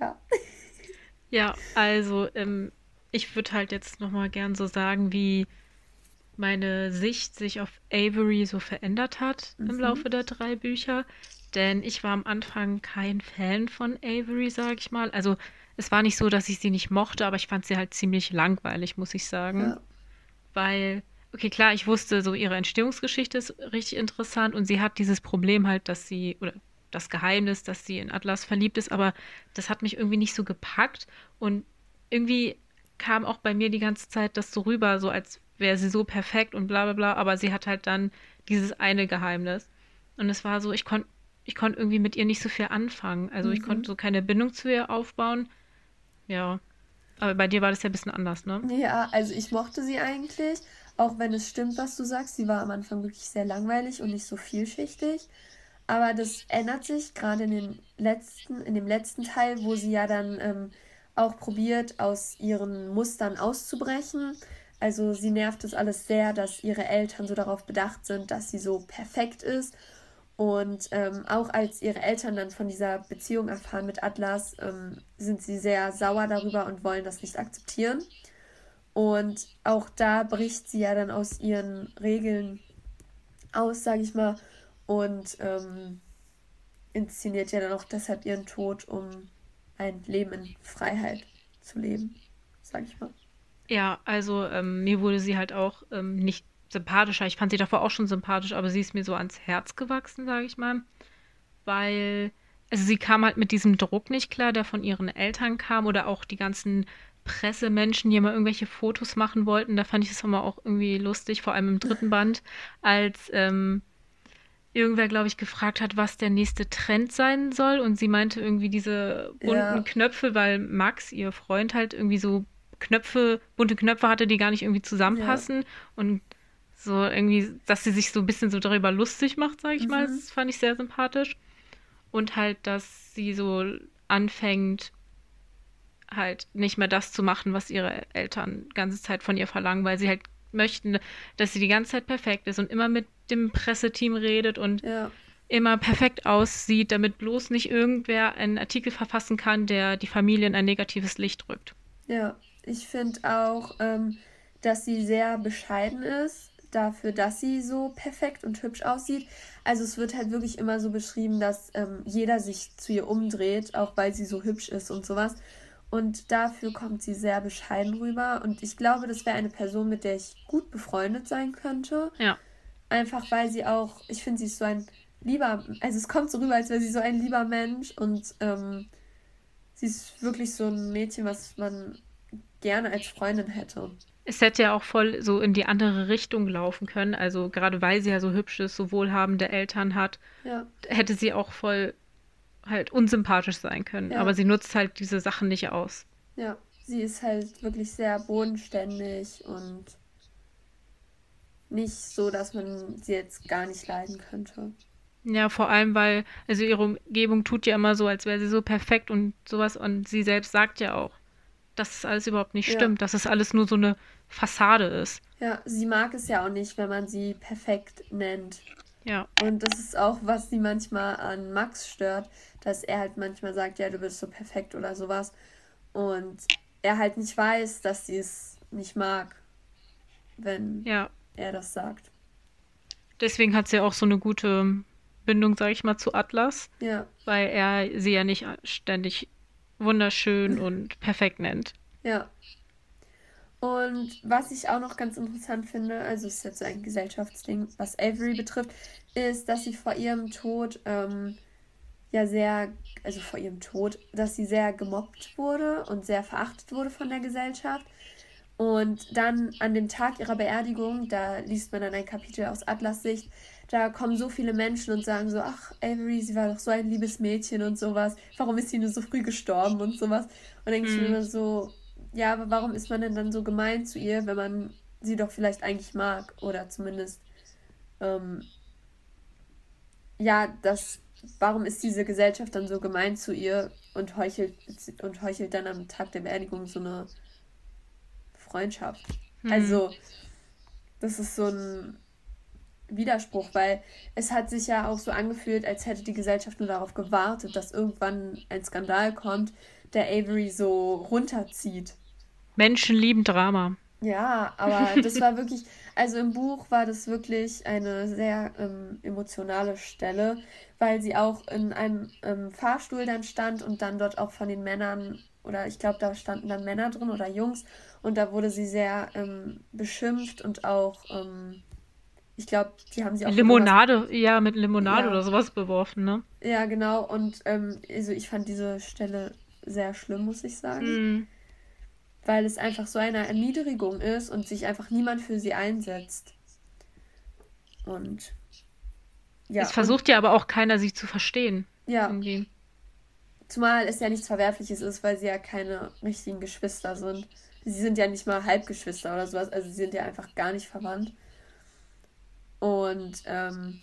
ja. 0.00 0.18
Ja, 1.30 1.54
also 1.74 2.28
ähm, 2.34 2.72
ich 3.10 3.34
würde 3.34 3.52
halt 3.52 3.72
jetzt 3.72 4.00
nochmal 4.00 4.28
gern 4.28 4.54
so 4.54 4.66
sagen, 4.66 5.12
wie 5.12 5.46
meine 6.36 6.92
Sicht 6.92 7.36
sich 7.36 7.60
auf 7.60 7.70
Avery 7.92 8.44
so 8.46 8.58
verändert 8.58 9.20
hat 9.20 9.54
mhm. 9.58 9.70
im 9.70 9.78
Laufe 9.80 10.10
der 10.10 10.24
drei 10.24 10.56
Bücher. 10.56 11.04
Denn 11.54 11.82
ich 11.82 12.02
war 12.02 12.12
am 12.12 12.26
Anfang 12.26 12.82
kein 12.82 13.20
Fan 13.20 13.68
von 13.68 13.96
Avery, 14.02 14.50
sag 14.50 14.80
ich 14.80 14.90
mal. 14.90 15.10
Also 15.12 15.36
es 15.76 15.90
war 15.90 16.02
nicht 16.02 16.16
so, 16.16 16.28
dass 16.28 16.48
ich 16.48 16.58
sie 16.58 16.70
nicht 16.70 16.90
mochte, 16.90 17.26
aber 17.26 17.36
ich 17.36 17.46
fand 17.46 17.66
sie 17.66 17.76
halt 17.76 17.94
ziemlich 17.94 18.32
langweilig, 18.32 18.96
muss 18.96 19.14
ich 19.14 19.26
sagen. 19.26 19.60
Ja. 19.60 19.80
Weil, 20.52 21.02
okay, 21.32 21.50
klar, 21.50 21.74
ich 21.74 21.86
wusste, 21.86 22.22
so 22.22 22.34
ihre 22.34 22.56
Entstehungsgeschichte 22.56 23.38
ist 23.38 23.58
richtig 23.72 23.98
interessant 23.98 24.54
und 24.54 24.66
sie 24.66 24.80
hat 24.80 24.98
dieses 24.98 25.20
Problem 25.20 25.66
halt, 25.66 25.88
dass 25.88 26.06
sie, 26.06 26.36
oder 26.40 26.52
das 26.90 27.10
Geheimnis, 27.10 27.64
dass 27.64 27.84
sie 27.84 27.98
in 27.98 28.12
Atlas 28.12 28.44
verliebt 28.44 28.78
ist, 28.78 28.92
aber 28.92 29.14
das 29.54 29.68
hat 29.68 29.82
mich 29.82 29.96
irgendwie 29.96 30.16
nicht 30.16 30.34
so 30.34 30.44
gepackt 30.44 31.08
und 31.40 31.64
irgendwie 32.08 32.56
kam 32.98 33.24
auch 33.24 33.38
bei 33.38 33.52
mir 33.52 33.70
die 33.70 33.80
ganze 33.80 34.08
Zeit 34.08 34.36
das 34.36 34.52
so 34.52 34.60
rüber, 34.60 35.00
so 35.00 35.10
als 35.10 35.40
wäre 35.58 35.76
sie 35.76 35.90
so 35.90 36.04
perfekt 36.04 36.54
und 36.54 36.68
bla 36.68 36.84
bla 36.84 36.92
bla, 36.92 37.14
aber 37.14 37.36
sie 37.36 37.52
hat 37.52 37.66
halt 37.66 37.88
dann 37.88 38.12
dieses 38.48 38.72
eine 38.78 39.08
Geheimnis. 39.08 39.68
Und 40.16 40.30
es 40.30 40.44
war 40.44 40.60
so, 40.60 40.72
ich 40.72 40.84
konnte 40.84 41.08
ich 41.44 41.54
konnte 41.54 41.78
irgendwie 41.78 41.98
mit 41.98 42.16
ihr 42.16 42.24
nicht 42.24 42.40
so 42.40 42.48
viel 42.48 42.66
anfangen. 42.66 43.30
Also 43.30 43.48
mhm. 43.48 43.54
ich 43.54 43.62
konnte 43.62 43.86
so 43.86 43.96
keine 43.96 44.22
Bindung 44.22 44.52
zu 44.52 44.70
ihr 44.70 44.90
aufbauen. 44.90 45.48
Ja. 46.26 46.60
Aber 47.20 47.34
bei 47.34 47.48
dir 47.48 47.62
war 47.62 47.70
das 47.70 47.82
ja 47.82 47.88
ein 47.88 47.92
bisschen 47.92 48.12
anders, 48.12 48.44
ne? 48.46 48.62
Ja, 48.68 49.08
also 49.12 49.32
ich 49.32 49.52
mochte 49.52 49.82
sie 49.82 49.98
eigentlich, 49.98 50.60
auch 50.96 51.18
wenn 51.18 51.32
es 51.32 51.48
stimmt, 51.48 51.78
was 51.78 51.96
du 51.96 52.04
sagst. 52.04 52.36
Sie 52.36 52.48
war 52.48 52.60
am 52.62 52.70
Anfang 52.70 53.02
wirklich 53.02 53.24
sehr 53.24 53.44
langweilig 53.44 54.02
und 54.02 54.10
nicht 54.10 54.26
so 54.26 54.36
vielschichtig. 54.36 55.28
Aber 55.86 56.14
das 56.14 56.44
ändert 56.48 56.84
sich 56.84 57.14
gerade 57.14 57.44
in 57.44 57.50
den 57.50 57.78
letzten, 57.98 58.62
in 58.62 58.74
dem 58.74 58.86
letzten 58.86 59.24
Teil, 59.24 59.62
wo 59.62 59.74
sie 59.76 59.90
ja 59.90 60.06
dann 60.06 60.38
ähm, 60.40 60.70
auch 61.14 61.36
probiert, 61.36 62.00
aus 62.00 62.36
ihren 62.40 62.88
Mustern 62.88 63.38
auszubrechen. 63.38 64.36
Also 64.80 65.12
sie 65.12 65.30
nervt 65.30 65.64
es 65.64 65.74
alles 65.74 66.06
sehr, 66.06 66.32
dass 66.32 66.64
ihre 66.64 66.84
Eltern 66.86 67.26
so 67.26 67.34
darauf 67.34 67.64
bedacht 67.66 68.06
sind, 68.06 68.30
dass 68.30 68.50
sie 68.50 68.58
so 68.58 68.80
perfekt 68.80 69.42
ist 69.42 69.74
und 70.36 70.88
ähm, 70.90 71.24
auch 71.28 71.50
als 71.50 71.80
ihre 71.80 72.02
Eltern 72.02 72.34
dann 72.36 72.50
von 72.50 72.68
dieser 72.68 72.98
Beziehung 72.98 73.48
erfahren 73.48 73.86
mit 73.86 74.02
Atlas, 74.02 74.56
ähm, 74.58 74.98
sind 75.16 75.42
sie 75.42 75.58
sehr 75.58 75.92
sauer 75.92 76.26
darüber 76.26 76.66
und 76.66 76.82
wollen 76.82 77.04
das 77.04 77.22
nicht 77.22 77.38
akzeptieren. 77.38 78.02
Und 78.94 79.46
auch 79.62 79.88
da 79.88 80.24
bricht 80.24 80.68
sie 80.68 80.80
ja 80.80 80.94
dann 80.94 81.10
aus 81.10 81.40
ihren 81.40 81.92
Regeln 82.00 82.60
aus, 83.52 83.84
sage 83.84 84.02
ich 84.02 84.14
mal, 84.14 84.36
und 84.86 85.36
ähm, 85.40 86.00
inszeniert 86.92 87.52
ja 87.52 87.60
dann 87.60 87.72
auch 87.72 87.84
deshalb 87.84 88.26
ihren 88.26 88.46
Tod, 88.46 88.88
um 88.88 89.28
ein 89.78 90.02
Leben 90.06 90.32
in 90.32 90.56
Freiheit 90.62 91.24
zu 91.60 91.78
leben, 91.78 92.14
sage 92.62 92.86
ich 92.86 92.98
mal. 93.00 93.10
Ja, 93.68 94.00
also 94.04 94.44
ähm, 94.46 94.84
mir 94.84 95.00
wurde 95.00 95.20
sie 95.20 95.36
halt 95.36 95.52
auch 95.52 95.82
ähm, 95.90 96.16
nicht 96.16 96.44
sympathischer. 96.74 97.26
Ich 97.26 97.36
fand 97.36 97.50
sie 97.50 97.56
davor 97.56 97.80
auch 97.80 97.90
schon 97.90 98.06
sympathisch, 98.06 98.52
aber 98.52 98.68
sie 98.68 98.80
ist 98.80 98.92
mir 98.92 99.04
so 99.04 99.14
ans 99.14 99.40
Herz 99.40 99.76
gewachsen, 99.76 100.26
sage 100.26 100.44
ich 100.44 100.58
mal. 100.58 100.82
Weil, 101.64 102.32
also 102.70 102.84
sie 102.84 102.98
kam 102.98 103.24
halt 103.24 103.38
mit 103.38 103.50
diesem 103.50 103.78
Druck 103.78 104.10
nicht 104.10 104.30
klar, 104.30 104.52
der 104.52 104.64
von 104.64 104.84
ihren 104.84 105.08
Eltern 105.08 105.56
kam 105.56 105.86
oder 105.86 106.06
auch 106.06 106.24
die 106.26 106.36
ganzen 106.36 106.84
Pressemenschen, 107.24 108.10
die 108.10 108.18
immer 108.18 108.32
irgendwelche 108.32 108.66
Fotos 108.66 109.16
machen 109.16 109.46
wollten. 109.46 109.76
Da 109.76 109.84
fand 109.84 110.04
ich 110.04 110.10
es 110.10 110.22
immer 110.22 110.44
auch 110.44 110.58
irgendwie 110.62 110.98
lustig, 110.98 111.40
vor 111.40 111.54
allem 111.54 111.68
im 111.68 111.80
dritten 111.80 112.10
Band, 112.10 112.42
als 112.82 113.30
ähm, 113.32 113.80
irgendwer, 114.74 115.08
glaube 115.08 115.28
ich, 115.28 115.36
gefragt 115.36 115.80
hat, 115.80 115.96
was 115.96 116.18
der 116.18 116.30
nächste 116.30 116.68
Trend 116.68 117.12
sein 117.12 117.52
soll. 117.52 117.78
Und 117.78 117.96
sie 117.96 118.08
meinte 118.08 118.40
irgendwie 118.40 118.68
diese 118.68 119.32
bunten 119.40 119.56
ja. 119.56 119.80
Knöpfe, 119.80 120.34
weil 120.34 120.58
Max, 120.58 121.12
ihr 121.12 121.32
Freund, 121.32 121.72
halt 121.72 121.94
irgendwie 121.94 122.18
so 122.18 122.44
Knöpfe, 122.80 123.40
bunte 123.56 123.76
Knöpfe 123.76 124.08
hatte, 124.08 124.26
die 124.26 124.36
gar 124.36 124.50
nicht 124.50 124.62
irgendwie 124.62 124.82
zusammenpassen. 124.82 125.62
Ja. 125.62 125.68
Und 125.96 126.20
so 126.84 127.02
irgendwie, 127.04 127.50
dass 127.66 127.84
sie 127.84 127.92
sich 127.92 128.12
so 128.12 128.20
ein 128.20 128.26
bisschen 128.26 128.50
so 128.50 128.60
darüber 128.60 128.92
lustig 128.92 129.36
macht, 129.36 129.60
sage 129.60 129.76
ich 129.76 129.84
mhm. 129.84 129.90
mal. 129.90 130.06
Das 130.06 130.30
fand 130.30 130.50
ich 130.50 130.58
sehr 130.58 130.76
sympathisch. 130.76 131.36
Und 132.10 132.36
halt, 132.36 132.58
dass 132.62 133.14
sie 133.14 133.34
so 133.34 133.64
anfängt, 134.08 134.92
halt 136.14 136.46
nicht 136.52 136.78
mehr 136.78 136.88
das 136.88 137.12
zu 137.12 137.22
machen, 137.22 137.52
was 137.52 137.70
ihre 137.70 138.06
Eltern 138.14 138.66
die 138.68 138.74
ganze 138.74 139.02
Zeit 139.02 139.22
von 139.22 139.36
ihr 139.36 139.46
verlangen, 139.46 139.84
weil 139.84 139.98
sie 139.98 140.08
halt 140.08 140.20
möchten, 140.52 140.98
dass 141.36 141.52
sie 141.52 141.58
die 141.58 141.68
ganze 141.68 141.92
Zeit 141.92 142.06
perfekt 142.06 142.46
ist 142.46 142.58
und 142.58 142.70
immer 142.70 142.88
mit 142.88 143.06
dem 143.30 143.50
Presseteam 143.50 144.14
redet 144.14 144.58
und 144.58 144.82
ja. 144.82 145.10
immer 145.48 145.76
perfekt 145.76 146.26
aussieht, 146.26 146.92
damit 146.92 147.18
bloß 147.18 147.50
nicht 147.50 147.70
irgendwer 147.70 148.36
einen 148.36 148.58
Artikel 148.58 148.92
verfassen 148.92 149.36
kann, 149.36 149.66
der 149.66 149.96
die 149.96 150.06
Familie 150.06 150.46
in 150.46 150.54
ein 150.54 150.64
negatives 150.64 151.18
Licht 151.18 151.48
rückt. 151.48 151.74
Ja, 152.06 152.36
ich 152.62 152.86
finde 152.86 153.20
auch, 153.24 153.76
ähm, 153.80 154.18
dass 154.60 154.84
sie 154.84 155.04
sehr 155.04 155.38
bescheiden 155.38 156.02
ist 156.02 156.53
dafür, 156.74 157.12
dass 157.12 157.40
sie 157.40 157.62
so 157.62 157.90
perfekt 157.94 158.44
und 158.44 158.62
hübsch 158.62 158.82
aussieht. 158.82 159.28
Also 159.64 159.84
es 159.84 159.96
wird 159.96 160.14
halt 160.14 160.30
wirklich 160.30 160.58
immer 160.58 160.80
so 160.80 160.90
beschrieben, 160.90 161.40
dass 161.40 161.70
ähm, 161.74 162.02
jeder 162.04 162.40
sich 162.40 162.76
zu 162.76 162.92
ihr 162.92 163.08
umdreht, 163.08 163.74
auch 163.74 163.96
weil 163.96 164.14
sie 164.14 164.24
so 164.24 164.42
hübsch 164.42 164.68
ist 164.68 164.90
und 164.90 165.06
sowas. 165.06 165.34
Und 165.90 166.32
dafür 166.32 166.72
kommt 166.72 167.02
sie 167.02 167.14
sehr 167.14 167.40
bescheiden 167.40 167.94
rüber. 167.94 168.42
Und 168.42 168.62
ich 168.62 168.76
glaube, 168.76 169.06
das 169.06 169.24
wäre 169.26 169.36
eine 169.36 169.48
Person, 169.48 169.88
mit 169.88 170.04
der 170.04 170.16
ich 170.16 170.44
gut 170.48 170.70
befreundet 170.70 171.28
sein 171.28 171.52
könnte. 171.52 172.10
Ja. 172.18 172.36
Einfach 172.88 173.30
weil 173.30 173.50
sie 173.50 173.64
auch, 173.64 174.00
ich 174.08 174.22
finde, 174.22 174.38
sie 174.38 174.46
ist 174.46 174.58
so 174.58 174.64
ein 174.64 174.86
lieber, 175.20 175.64
also 175.80 175.98
es 175.98 176.08
kommt 176.08 176.30
so 176.30 176.38
rüber, 176.38 176.56
als 176.56 176.68
wäre 176.68 176.80
sie 176.80 176.90
so 176.90 176.98
ein 176.98 177.20
lieber 177.20 177.44
Mensch. 177.44 177.92
Und 177.92 178.34
ähm, 178.40 178.88
sie 179.74 179.86
ist 179.86 180.20
wirklich 180.20 180.54
so 180.54 180.66
ein 180.66 180.92
Mädchen, 180.92 181.24
was 181.24 181.56
man 181.56 181.98
gerne 182.60 182.90
als 182.90 183.06
Freundin 183.06 183.46
hätte. 183.46 183.92
Es 184.24 184.40
hätte 184.40 184.62
ja 184.62 184.74
auch 184.74 184.82
voll 184.82 185.22
so 185.22 185.40
in 185.40 185.52
die 185.52 185.66
andere 185.66 186.08
Richtung 186.08 186.48
laufen 186.48 186.86
können. 186.86 187.14
Also 187.14 187.50
gerade 187.50 187.82
weil 187.82 188.00
sie 188.02 188.10
ja 188.10 188.20
so 188.20 188.32
hübsch 188.32 188.60
ist, 188.60 188.76
so 188.76 188.90
wohlhabende 188.90 189.50
Eltern 189.50 189.94
hat, 189.94 190.18
ja. 190.44 190.66
hätte 190.88 191.14
sie 191.14 191.32
auch 191.32 191.52
voll 191.52 191.94
halt 192.64 192.90
unsympathisch 192.92 193.58
sein 193.58 193.84
können. 193.84 194.12
Ja. 194.12 194.20
Aber 194.20 194.34
sie 194.34 194.44
nutzt 194.44 194.74
halt 194.74 194.98
diese 194.98 195.20
Sachen 195.20 195.48
nicht 195.48 195.70
aus. 195.70 196.06
Ja, 196.36 196.56
sie 196.84 197.02
ist 197.02 197.22
halt 197.22 197.62
wirklich 197.62 197.92
sehr 197.92 198.18
bodenständig 198.20 199.44
und 199.44 199.84
nicht 201.70 201.92
so, 201.92 202.30
dass 202.30 202.54
man 202.54 202.96
sie 202.96 203.12
jetzt 203.12 203.48
gar 203.48 203.66
nicht 203.66 203.86
leiden 203.86 204.18
könnte. 204.18 204.72
Ja, 205.24 205.48
vor 205.48 205.70
allem, 205.70 205.94
weil, 205.94 206.24
also 206.46 206.64
ihre 206.64 206.82
Umgebung 206.82 207.44
tut 207.44 207.66
ja 207.66 207.74
immer 207.74 207.94
so, 207.94 208.06
als 208.06 208.26
wäre 208.26 208.38
sie 208.38 208.48
so 208.48 208.60
perfekt 208.60 209.10
und 209.10 209.32
sowas. 209.48 209.76
Und 209.76 210.06
sie 210.06 210.22
selbst 210.22 210.52
sagt 210.52 210.80
ja 210.80 210.94
auch, 210.94 211.12
dass 211.76 211.98
es 211.98 212.04
alles 212.04 212.26
überhaupt 212.26 212.54
nicht 212.54 212.68
ja. 212.68 212.74
stimmt, 212.74 213.02
dass 213.02 213.14
es 213.14 213.26
alles 213.26 213.54
nur 213.54 213.66
so 213.66 213.74
eine 213.74 213.96
Fassade 214.28 214.84
ist. 214.84 215.22
Ja, 215.40 215.60
sie 215.64 215.86
mag 215.86 216.14
es 216.14 216.28
ja 216.28 216.44
auch 216.44 216.50
nicht, 216.50 216.76
wenn 216.78 216.88
man 216.88 217.06
sie 217.06 217.34
perfekt 217.34 218.04
nennt. 218.10 218.60
Ja. 219.04 219.28
Und 219.42 219.60
das 219.60 219.78
ist 219.78 219.96
auch, 219.96 220.18
was 220.22 220.50
sie 220.50 220.58
manchmal 220.58 221.16
an 221.16 221.52
Max 221.52 221.88
stört, 221.88 222.30
dass 222.62 222.82
er 222.82 222.98
halt 222.98 223.16
manchmal 223.16 223.52
sagt, 223.52 223.78
ja, 223.78 223.90
du 223.90 223.98
bist 223.98 224.18
so 224.18 224.26
perfekt 224.26 224.74
oder 224.74 224.94
sowas. 224.94 225.32
Und 225.92 226.38
er 226.82 226.98
halt 226.98 227.16
nicht 227.16 227.36
weiß, 227.36 227.82
dass 227.82 228.06
sie 228.06 228.18
es 228.18 228.56
nicht 228.70 228.96
mag, 228.96 229.36
wenn 230.36 230.84
ja. 230.84 231.10
er 231.36 231.52
das 231.52 231.72
sagt. 231.72 232.10
Deswegen 233.20 233.54
hat 233.54 233.68
sie 233.68 233.80
auch 233.80 233.92
so 233.92 234.06
eine 234.06 234.18
gute 234.18 234.82
Bindung, 235.24 235.56
sag 235.56 235.70
ich 235.70 235.84
mal, 235.84 235.96
zu 235.96 236.14
Atlas. 236.14 236.70
Ja. 236.80 237.06
Weil 237.24 237.48
er 237.48 238.00
sie 238.00 238.12
ja 238.12 238.24
nicht 238.24 238.46
ständig 238.64 239.28
wunderschön 239.78 240.58
und 240.58 240.98
perfekt 241.00 241.40
nennt. 241.40 241.74
Ja. 242.02 242.30
Und 243.60 244.20
was 244.22 244.50
ich 244.50 244.68
auch 244.68 244.78
noch 244.78 244.96
ganz 244.96 245.16
interessant 245.16 245.66
finde, 245.66 245.98
also 246.00 246.26
es 246.26 246.36
ist 246.36 246.44
jetzt 246.44 246.58
so 246.58 246.66
ein 246.66 246.82
Gesellschaftsding, 246.82 247.68
was 247.78 247.98
Avery 247.98 248.34
betrifft, 248.34 248.70
ist, 249.14 249.48
dass 249.48 249.64
sie 249.64 249.72
vor 249.72 249.94
ihrem 249.94 250.30
Tod 250.30 250.80
ähm, 250.84 251.38
ja 252.12 252.26
sehr, 252.26 252.72
also 253.02 253.20
vor 253.20 253.40
ihrem 253.40 253.60
Tod, 253.60 253.98
dass 254.12 254.36
sie 254.36 254.44
sehr 254.44 254.72
gemobbt 254.74 255.38
wurde 255.38 255.84
und 255.84 256.04
sehr 256.04 256.22
verachtet 256.22 256.72
wurde 256.72 256.90
von 256.90 257.08
der 257.08 257.20
Gesellschaft. 257.20 257.86
Und 258.56 259.16
dann 259.16 259.54
an 259.58 259.74
dem 259.74 259.88
Tag 259.88 260.20
ihrer 260.20 260.36
Beerdigung, 260.36 261.08
da 261.08 261.38
liest 261.38 261.72
man 261.72 261.80
dann 261.80 261.94
ein 261.94 262.04
Kapitel 262.04 262.44
aus 262.44 262.68
Atlas 262.68 263.02
Sicht, 263.02 263.30
da 263.68 263.88
kommen 263.88 264.16
so 264.16 264.28
viele 264.28 264.52
Menschen 264.52 264.94
und 264.94 265.04
sagen 265.04 265.30
so, 265.30 265.40
ach, 265.40 265.72
Avery, 265.82 266.20
sie 266.20 266.34
war 266.34 266.48
doch 266.48 266.58
so 266.58 266.70
ein 266.70 266.90
liebes 266.90 267.18
Mädchen 267.18 267.62
und 267.62 267.78
sowas. 267.78 268.16
Warum 268.36 268.58
ist 268.58 268.70
sie 268.70 268.78
nur 268.78 268.90
so 268.90 269.00
früh 269.00 269.22
gestorben 269.22 269.80
und 269.80 269.98
sowas? 269.98 270.26
Und 270.64 270.72
denke 270.72 270.88
mhm. 270.88 270.94
ich 270.94 271.00
mir 271.00 271.08
mhm. 271.08 271.14
immer 271.14 271.24
so, 271.24 271.72
ja, 272.12 272.32
aber 272.32 272.50
warum 272.50 272.72
ist 272.72 272.90
man 272.90 273.00
denn 273.00 273.14
dann 273.14 273.32
so 273.32 273.42
gemein 273.42 273.86
zu 273.86 273.98
ihr, 273.98 274.26
wenn 274.26 274.36
man 274.36 274.74
sie 275.00 275.16
doch 275.16 275.30
vielleicht 275.30 275.62
eigentlich 275.62 275.94
mag? 275.94 276.34
Oder 276.40 276.68
zumindest, 276.68 277.20
ähm, 278.00 278.42
ja, 280.18 280.54
das 280.62 281.00
warum 281.38 281.64
ist 281.64 281.82
diese 281.82 282.04
Gesellschaft 282.04 282.54
dann 282.54 282.68
so 282.68 282.80
gemein 282.80 283.16
zu 283.16 283.32
ihr 283.32 283.70
und 283.94 284.16
heuchelt, 284.16 284.54
und 285.02 285.22
heuchelt 285.22 285.54
dann 285.54 285.66
am 285.66 285.88
Tag 285.88 286.12
der 286.12 286.20
Beerdigung 286.20 286.66
so 286.66 286.80
eine 286.80 287.06
Freundschaft? 288.34 289.04
Hm. 289.42 289.52
Also, 289.52 289.90
das 291.00 291.18
ist 291.18 291.36
so 291.36 291.46
ein 291.46 291.98
Widerspruch, 292.96 293.50
weil 293.52 293.82
es 294.14 294.32
hat 294.32 294.50
sich 294.50 294.66
ja 294.66 294.88
auch 294.88 294.98
so 294.98 295.10
angefühlt, 295.10 295.66
als 295.66 295.86
hätte 295.86 296.02
die 296.02 296.12
Gesellschaft 296.12 296.60
nur 296.60 296.68
darauf 296.68 296.94
gewartet, 296.94 297.54
dass 297.56 297.72
irgendwann 297.72 298.38
ein 298.48 298.64
Skandal 298.64 299.14
kommt, 299.14 299.52
der 299.92 300.08
Avery 300.08 300.50
so 300.50 300.94
runterzieht. 300.94 301.94
Menschen 302.56 302.96
lieben 302.96 303.24
Drama. 303.24 303.76
Ja, 304.04 304.52
aber 304.58 304.88
das 305.02 305.20
war 305.20 305.36
wirklich, 305.36 305.64
also 305.94 306.18
im 306.18 306.32
Buch 306.32 306.70
war 306.70 306.86
das 306.86 307.06
wirklich 307.06 307.66
eine 307.66 308.06
sehr 308.08 308.52
ähm, 308.58 308.98
emotionale 309.02 309.76
Stelle, 309.76 310.38
weil 310.78 311.00
sie 311.00 311.16
auch 311.16 311.46
in 311.48 311.72
einem 311.72 312.10
ähm, 312.22 312.52
Fahrstuhl 312.52 313.06
dann 313.06 313.22
stand 313.22 313.62
und 313.62 313.82
dann 313.82 313.98
dort 313.98 314.18
auch 314.18 314.30
von 314.30 314.48
den 314.48 314.62
Männern, 314.62 315.18
oder 315.42 315.66
ich 315.66 315.78
glaube, 315.78 315.98
da 315.98 316.14
standen 316.14 316.48
dann 316.48 316.64
Männer 316.64 316.90
drin 316.90 317.10
oder 317.10 317.28
Jungs, 317.28 317.64
und 318.02 318.18
da 318.18 318.32
wurde 318.32 318.50
sie 318.50 318.66
sehr 318.66 319.08
ähm, 319.14 319.60
beschimpft 319.72 320.42
und 320.42 320.64
auch, 320.64 321.04
ähm, 321.10 321.62
ich 322.36 322.46
glaube, 322.46 322.72
die 322.94 323.04
haben 323.04 323.16
sie 323.16 323.26
auch. 323.26 323.30
Limonade, 323.30 324.08
ja, 324.10 324.40
mit 324.40 324.56
Limonade 324.56 325.06
ja. 325.06 325.10
oder 325.10 325.22
sowas 325.22 325.50
beworfen, 325.50 326.04
ne? 326.04 326.22
Ja, 326.42 326.66
genau, 326.66 327.04
und 327.04 327.40
ähm, 327.44 327.78
also 327.88 328.12
ich 328.12 328.28
fand 328.28 328.48
diese 328.48 328.80
Stelle 328.80 329.34
sehr 329.64 329.94
schlimm, 329.94 330.24
muss 330.24 330.44
ich 330.44 330.58
sagen. 330.58 330.86
Mm 331.16 331.26
weil 332.26 332.44
es 332.44 332.58
einfach 332.58 332.86
so 332.86 332.98
eine 332.98 333.26
Erniedrigung 333.26 334.00
ist 334.00 334.30
und 334.30 334.48
sich 334.48 334.66
einfach 334.66 334.90
niemand 334.90 335.20
für 335.20 335.38
sie 335.38 335.54
einsetzt. 335.54 336.34
Und 337.84 338.32
ja. 339.48 339.62
Es 339.62 339.72
versucht 339.72 340.02
und, 340.02 340.08
ja 340.08 340.18
aber 340.18 340.32
auch 340.32 340.46
keiner, 340.46 340.78
sie 340.78 340.92
zu 340.92 341.06
verstehen. 341.06 341.66
Ja. 341.86 342.06
Irgendwie. 342.06 342.48
Zumal 343.48 343.86
es 343.86 344.00
ja 344.00 344.08
nichts 344.08 344.26
Verwerfliches 344.26 344.80
ist, 344.80 345.02
weil 345.02 345.18
sie 345.18 345.26
ja 345.26 345.38
keine 345.38 345.92
richtigen 346.02 346.40
Geschwister 346.40 346.96
sind. 346.96 347.28
Sie 347.66 347.80
sind 347.80 347.98
ja 347.98 348.06
nicht 348.06 348.26
mal 348.26 348.44
Halbgeschwister 348.44 349.12
oder 349.12 349.26
sowas, 349.26 349.50
also 349.50 349.68
sie 349.68 349.74
sind 349.74 349.94
ja 349.94 350.02
einfach 350.02 350.34
gar 350.34 350.52
nicht 350.52 350.66
verwandt. 350.66 351.12
Und 352.64 353.24
ähm, 353.26 353.78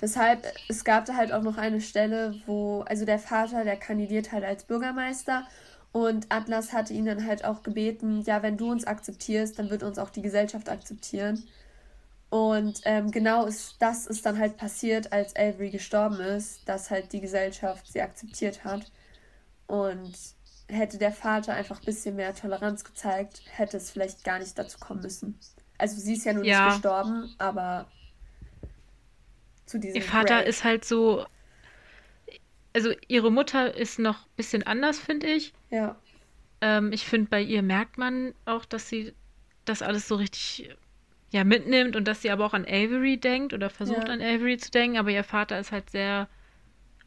deshalb, 0.00 0.44
es 0.68 0.82
gab 0.82 1.04
da 1.04 1.14
halt 1.14 1.32
auch 1.32 1.42
noch 1.42 1.56
eine 1.56 1.80
Stelle, 1.80 2.34
wo, 2.46 2.80
also 2.80 3.04
der 3.04 3.20
Vater, 3.20 3.62
der 3.62 3.76
kandidiert 3.76 4.32
halt 4.32 4.42
als 4.42 4.64
Bürgermeister 4.64 5.46
und 5.92 6.26
Atlas 6.30 6.72
hatte 6.72 6.92
ihn 6.92 7.04
dann 7.04 7.24
halt 7.24 7.44
auch 7.44 7.62
gebeten, 7.62 8.22
ja, 8.22 8.42
wenn 8.42 8.56
du 8.56 8.72
uns 8.72 8.88
akzeptierst, 8.88 9.56
dann 9.56 9.70
wird 9.70 9.84
uns 9.84 10.00
auch 10.00 10.10
die 10.10 10.20
Gesellschaft 10.20 10.68
akzeptieren. 10.68 11.44
Und 12.28 12.80
ähm, 12.84 13.12
genau 13.12 13.46
ist, 13.46 13.76
das 13.78 14.08
ist 14.08 14.26
dann 14.26 14.40
halt 14.40 14.56
passiert, 14.56 15.12
als 15.12 15.36
Avery 15.36 15.70
gestorben 15.70 16.18
ist, 16.18 16.68
dass 16.68 16.90
halt 16.90 17.12
die 17.12 17.20
Gesellschaft 17.20 17.86
sie 17.92 18.02
akzeptiert 18.02 18.64
hat. 18.64 18.90
Und 19.68 20.12
hätte 20.66 20.98
der 20.98 21.12
Vater 21.12 21.54
einfach 21.54 21.78
ein 21.78 21.84
bisschen 21.84 22.16
mehr 22.16 22.34
Toleranz 22.34 22.82
gezeigt, 22.82 23.42
hätte 23.52 23.76
es 23.76 23.92
vielleicht 23.92 24.24
gar 24.24 24.40
nicht 24.40 24.58
dazu 24.58 24.80
kommen 24.80 25.02
müssen. 25.02 25.38
Also 25.80 26.00
sie 26.00 26.14
ist 26.14 26.24
ja 26.24 26.32
nun 26.32 26.44
ja. 26.44 26.66
nicht 26.66 26.74
gestorben, 26.74 27.34
aber 27.38 27.86
zu 29.66 29.78
diesem. 29.78 29.96
Ihr 29.96 30.02
Vater 30.02 30.38
Break. 30.38 30.48
ist 30.48 30.64
halt 30.64 30.84
so. 30.84 31.24
Also 32.72 32.92
ihre 33.08 33.32
Mutter 33.32 33.74
ist 33.74 33.98
noch 33.98 34.26
ein 34.26 34.36
bisschen 34.36 34.62
anders, 34.64 34.98
finde 34.98 35.26
ich. 35.26 35.52
Ja. 35.70 35.96
Ähm, 36.60 36.92
ich 36.92 37.04
finde, 37.04 37.28
bei 37.28 37.42
ihr 37.42 37.62
merkt 37.62 37.98
man 37.98 38.34
auch, 38.44 38.64
dass 38.64 38.88
sie 38.88 39.12
das 39.64 39.82
alles 39.82 40.06
so 40.06 40.16
richtig 40.16 40.70
ja, 41.30 41.44
mitnimmt 41.44 41.96
und 41.96 42.06
dass 42.06 42.22
sie 42.22 42.30
aber 42.30 42.44
auch 42.44 42.54
an 42.54 42.64
Avery 42.64 43.16
denkt 43.16 43.52
oder 43.52 43.70
versucht 43.70 44.08
ja. 44.08 44.14
an 44.14 44.20
Avery 44.20 44.58
zu 44.58 44.70
denken, 44.70 44.98
aber 44.98 45.10
ihr 45.10 45.24
Vater 45.24 45.58
ist 45.58 45.72
halt 45.72 45.90
sehr 45.90 46.28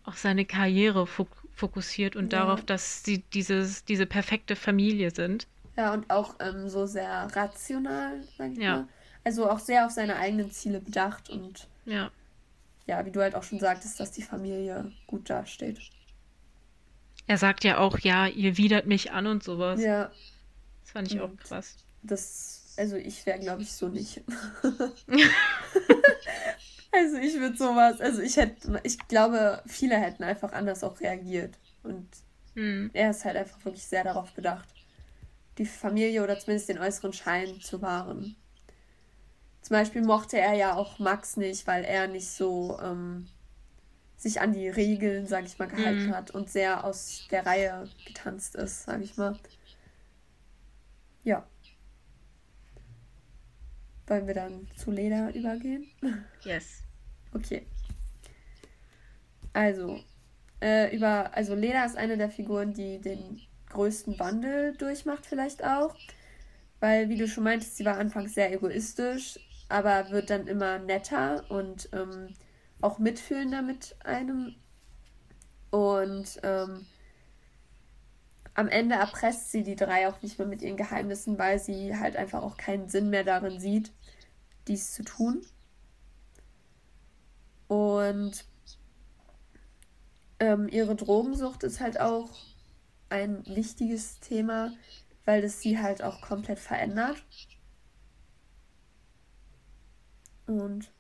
auf 0.03 0.17
seine 0.17 0.45
Karriere 0.45 1.07
fok 1.07 1.29
fokussiert 1.55 2.15
und 2.15 2.33
ja. 2.33 2.39
darauf, 2.39 2.65
dass 2.65 3.03
sie 3.03 3.19
dieses, 3.19 3.85
diese 3.85 4.07
perfekte 4.07 4.55
Familie 4.55 5.11
sind. 5.11 5.45
Ja, 5.75 5.93
und 5.93 6.09
auch 6.09 6.35
ähm, 6.39 6.69
so 6.69 6.85
sehr 6.85 7.27
rational, 7.35 8.23
sag 8.37 8.51
ich 8.51 8.59
ja. 8.59 8.77
mal. 8.77 8.87
Also 9.23 9.49
auch 9.49 9.59
sehr 9.59 9.85
auf 9.85 9.91
seine 9.91 10.17
eigenen 10.17 10.51
Ziele 10.51 10.79
bedacht 10.79 11.29
und 11.29 11.67
ja. 11.85 12.11
ja, 12.85 13.05
wie 13.05 13.11
du 13.11 13.21
halt 13.21 13.35
auch 13.35 13.43
schon 13.43 13.59
sagtest, 13.59 13.99
dass 13.99 14.11
die 14.11 14.21
Familie 14.21 14.91
gut 15.07 15.29
dasteht. 15.29 15.79
Er 17.25 17.37
sagt 17.37 17.63
ja 17.63 17.77
auch, 17.77 17.99
ja, 17.99 18.27
ihr 18.27 18.57
widert 18.57 18.85
mich 18.85 19.11
an 19.11 19.27
und 19.27 19.43
sowas. 19.43 19.81
Ja. 19.81 20.11
Das 20.81 20.91
fand 20.91 21.11
ich 21.11 21.19
und 21.19 21.21
auch 21.21 21.37
krass. 21.37 21.77
Das, 22.03 22.73
also 22.77 22.97
ich 22.97 23.25
wäre, 23.25 23.39
glaube 23.39 23.61
ich, 23.61 23.71
so 23.71 23.87
nicht. 23.87 24.21
also 26.91 27.17
ich 27.17 27.39
würde 27.39 27.55
sowas, 27.55 28.01
also 28.01 28.21
ich 28.21 28.35
hätte, 28.35 28.81
ich 28.83 28.99
glaube, 29.07 29.63
viele 29.65 29.95
hätten 29.95 30.23
einfach 30.23 30.51
anders 30.51 30.83
auch 30.83 30.99
reagiert. 30.99 31.57
Und 31.81 32.09
hm. 32.55 32.91
er 32.93 33.11
ist 33.11 33.23
halt 33.23 33.37
einfach 33.37 33.63
wirklich 33.63 33.85
sehr 33.85 34.03
darauf 34.03 34.33
bedacht 34.33 34.72
die 35.57 35.65
Familie 35.65 36.23
oder 36.23 36.39
zumindest 36.39 36.69
den 36.69 36.79
äußeren 36.79 37.13
Schein 37.13 37.61
zu 37.61 37.81
wahren. 37.81 38.35
Zum 39.61 39.75
Beispiel 39.75 40.03
mochte 40.03 40.37
er 40.37 40.53
ja 40.53 40.75
auch 40.75 40.99
Max 40.99 41.37
nicht, 41.37 41.65
weil 41.67 41.85
er 41.85 42.07
nicht 42.07 42.27
so 42.27 42.77
ähm, 42.81 43.29
sich 44.17 44.41
an 44.41 44.53
die 44.53 44.67
Regeln, 44.67 45.27
sag 45.27 45.45
ich 45.45 45.57
mal, 45.59 45.67
gehalten 45.67 46.07
mhm. 46.07 46.15
hat 46.15 46.31
und 46.31 46.49
sehr 46.49 46.83
aus 46.83 47.27
der 47.31 47.45
Reihe 47.45 47.87
getanzt 48.05 48.55
ist, 48.55 48.83
sag 48.83 49.01
ich 49.01 49.15
mal. 49.15 49.37
Ja. 51.23 51.45
Wollen 54.07 54.27
wir 54.27 54.33
dann 54.33 54.67
zu 54.75 54.91
Leda 54.91 55.29
übergehen? 55.29 55.87
Yes. 56.41 56.83
Okay. 57.33 57.65
Also, 59.53 59.99
äh, 60.61 60.93
über, 60.93 61.33
also 61.33 61.55
Leda 61.55 61.85
ist 61.85 61.95
eine 61.95 62.17
der 62.17 62.29
Figuren, 62.29 62.73
die 62.73 62.99
den 62.99 63.39
größten 63.73 64.19
Wandel 64.19 64.75
durchmacht, 64.77 65.25
vielleicht 65.25 65.63
auch. 65.63 65.95
Weil, 66.79 67.09
wie 67.09 67.17
du 67.17 67.27
schon 67.27 67.43
meintest, 67.43 67.77
sie 67.77 67.85
war 67.85 67.97
anfangs 67.97 68.33
sehr 68.33 68.51
egoistisch, 68.53 69.39
aber 69.69 70.09
wird 70.09 70.29
dann 70.29 70.47
immer 70.47 70.79
netter 70.79 71.49
und 71.49 71.89
ähm, 71.93 72.35
auch 72.81 72.99
mitfühlender 72.99 73.61
mit 73.61 73.95
einem. 74.03 74.55
Und 75.71 76.39
ähm, 76.43 76.85
am 78.53 78.67
Ende 78.67 78.95
erpresst 78.95 79.51
sie 79.51 79.63
die 79.63 79.75
drei 79.75 80.07
auch 80.07 80.21
nicht 80.21 80.37
mehr 80.37 80.47
mit 80.47 80.61
ihren 80.61 80.77
Geheimnissen, 80.77 81.39
weil 81.39 81.59
sie 81.59 81.97
halt 81.97 82.15
einfach 82.15 82.43
auch 82.43 82.57
keinen 82.57 82.89
Sinn 82.89 83.09
mehr 83.09 83.23
darin 83.23 83.59
sieht, 83.59 83.91
dies 84.67 84.91
zu 84.91 85.03
tun. 85.03 85.41
Und 87.67 88.45
ähm, 90.39 90.67
ihre 90.67 90.95
Drogensucht 90.95 91.63
ist 91.63 91.79
halt 91.79 91.99
auch 91.99 92.29
ein 93.13 93.45
wichtiges 93.45 94.19
Thema, 94.19 94.73
weil 95.23 95.43
es 95.43 95.61
sie 95.61 95.79
halt 95.79 96.01
auch 96.01 96.19
komplett 96.21 96.57
verändert. 96.57 97.23
Und 100.47 100.91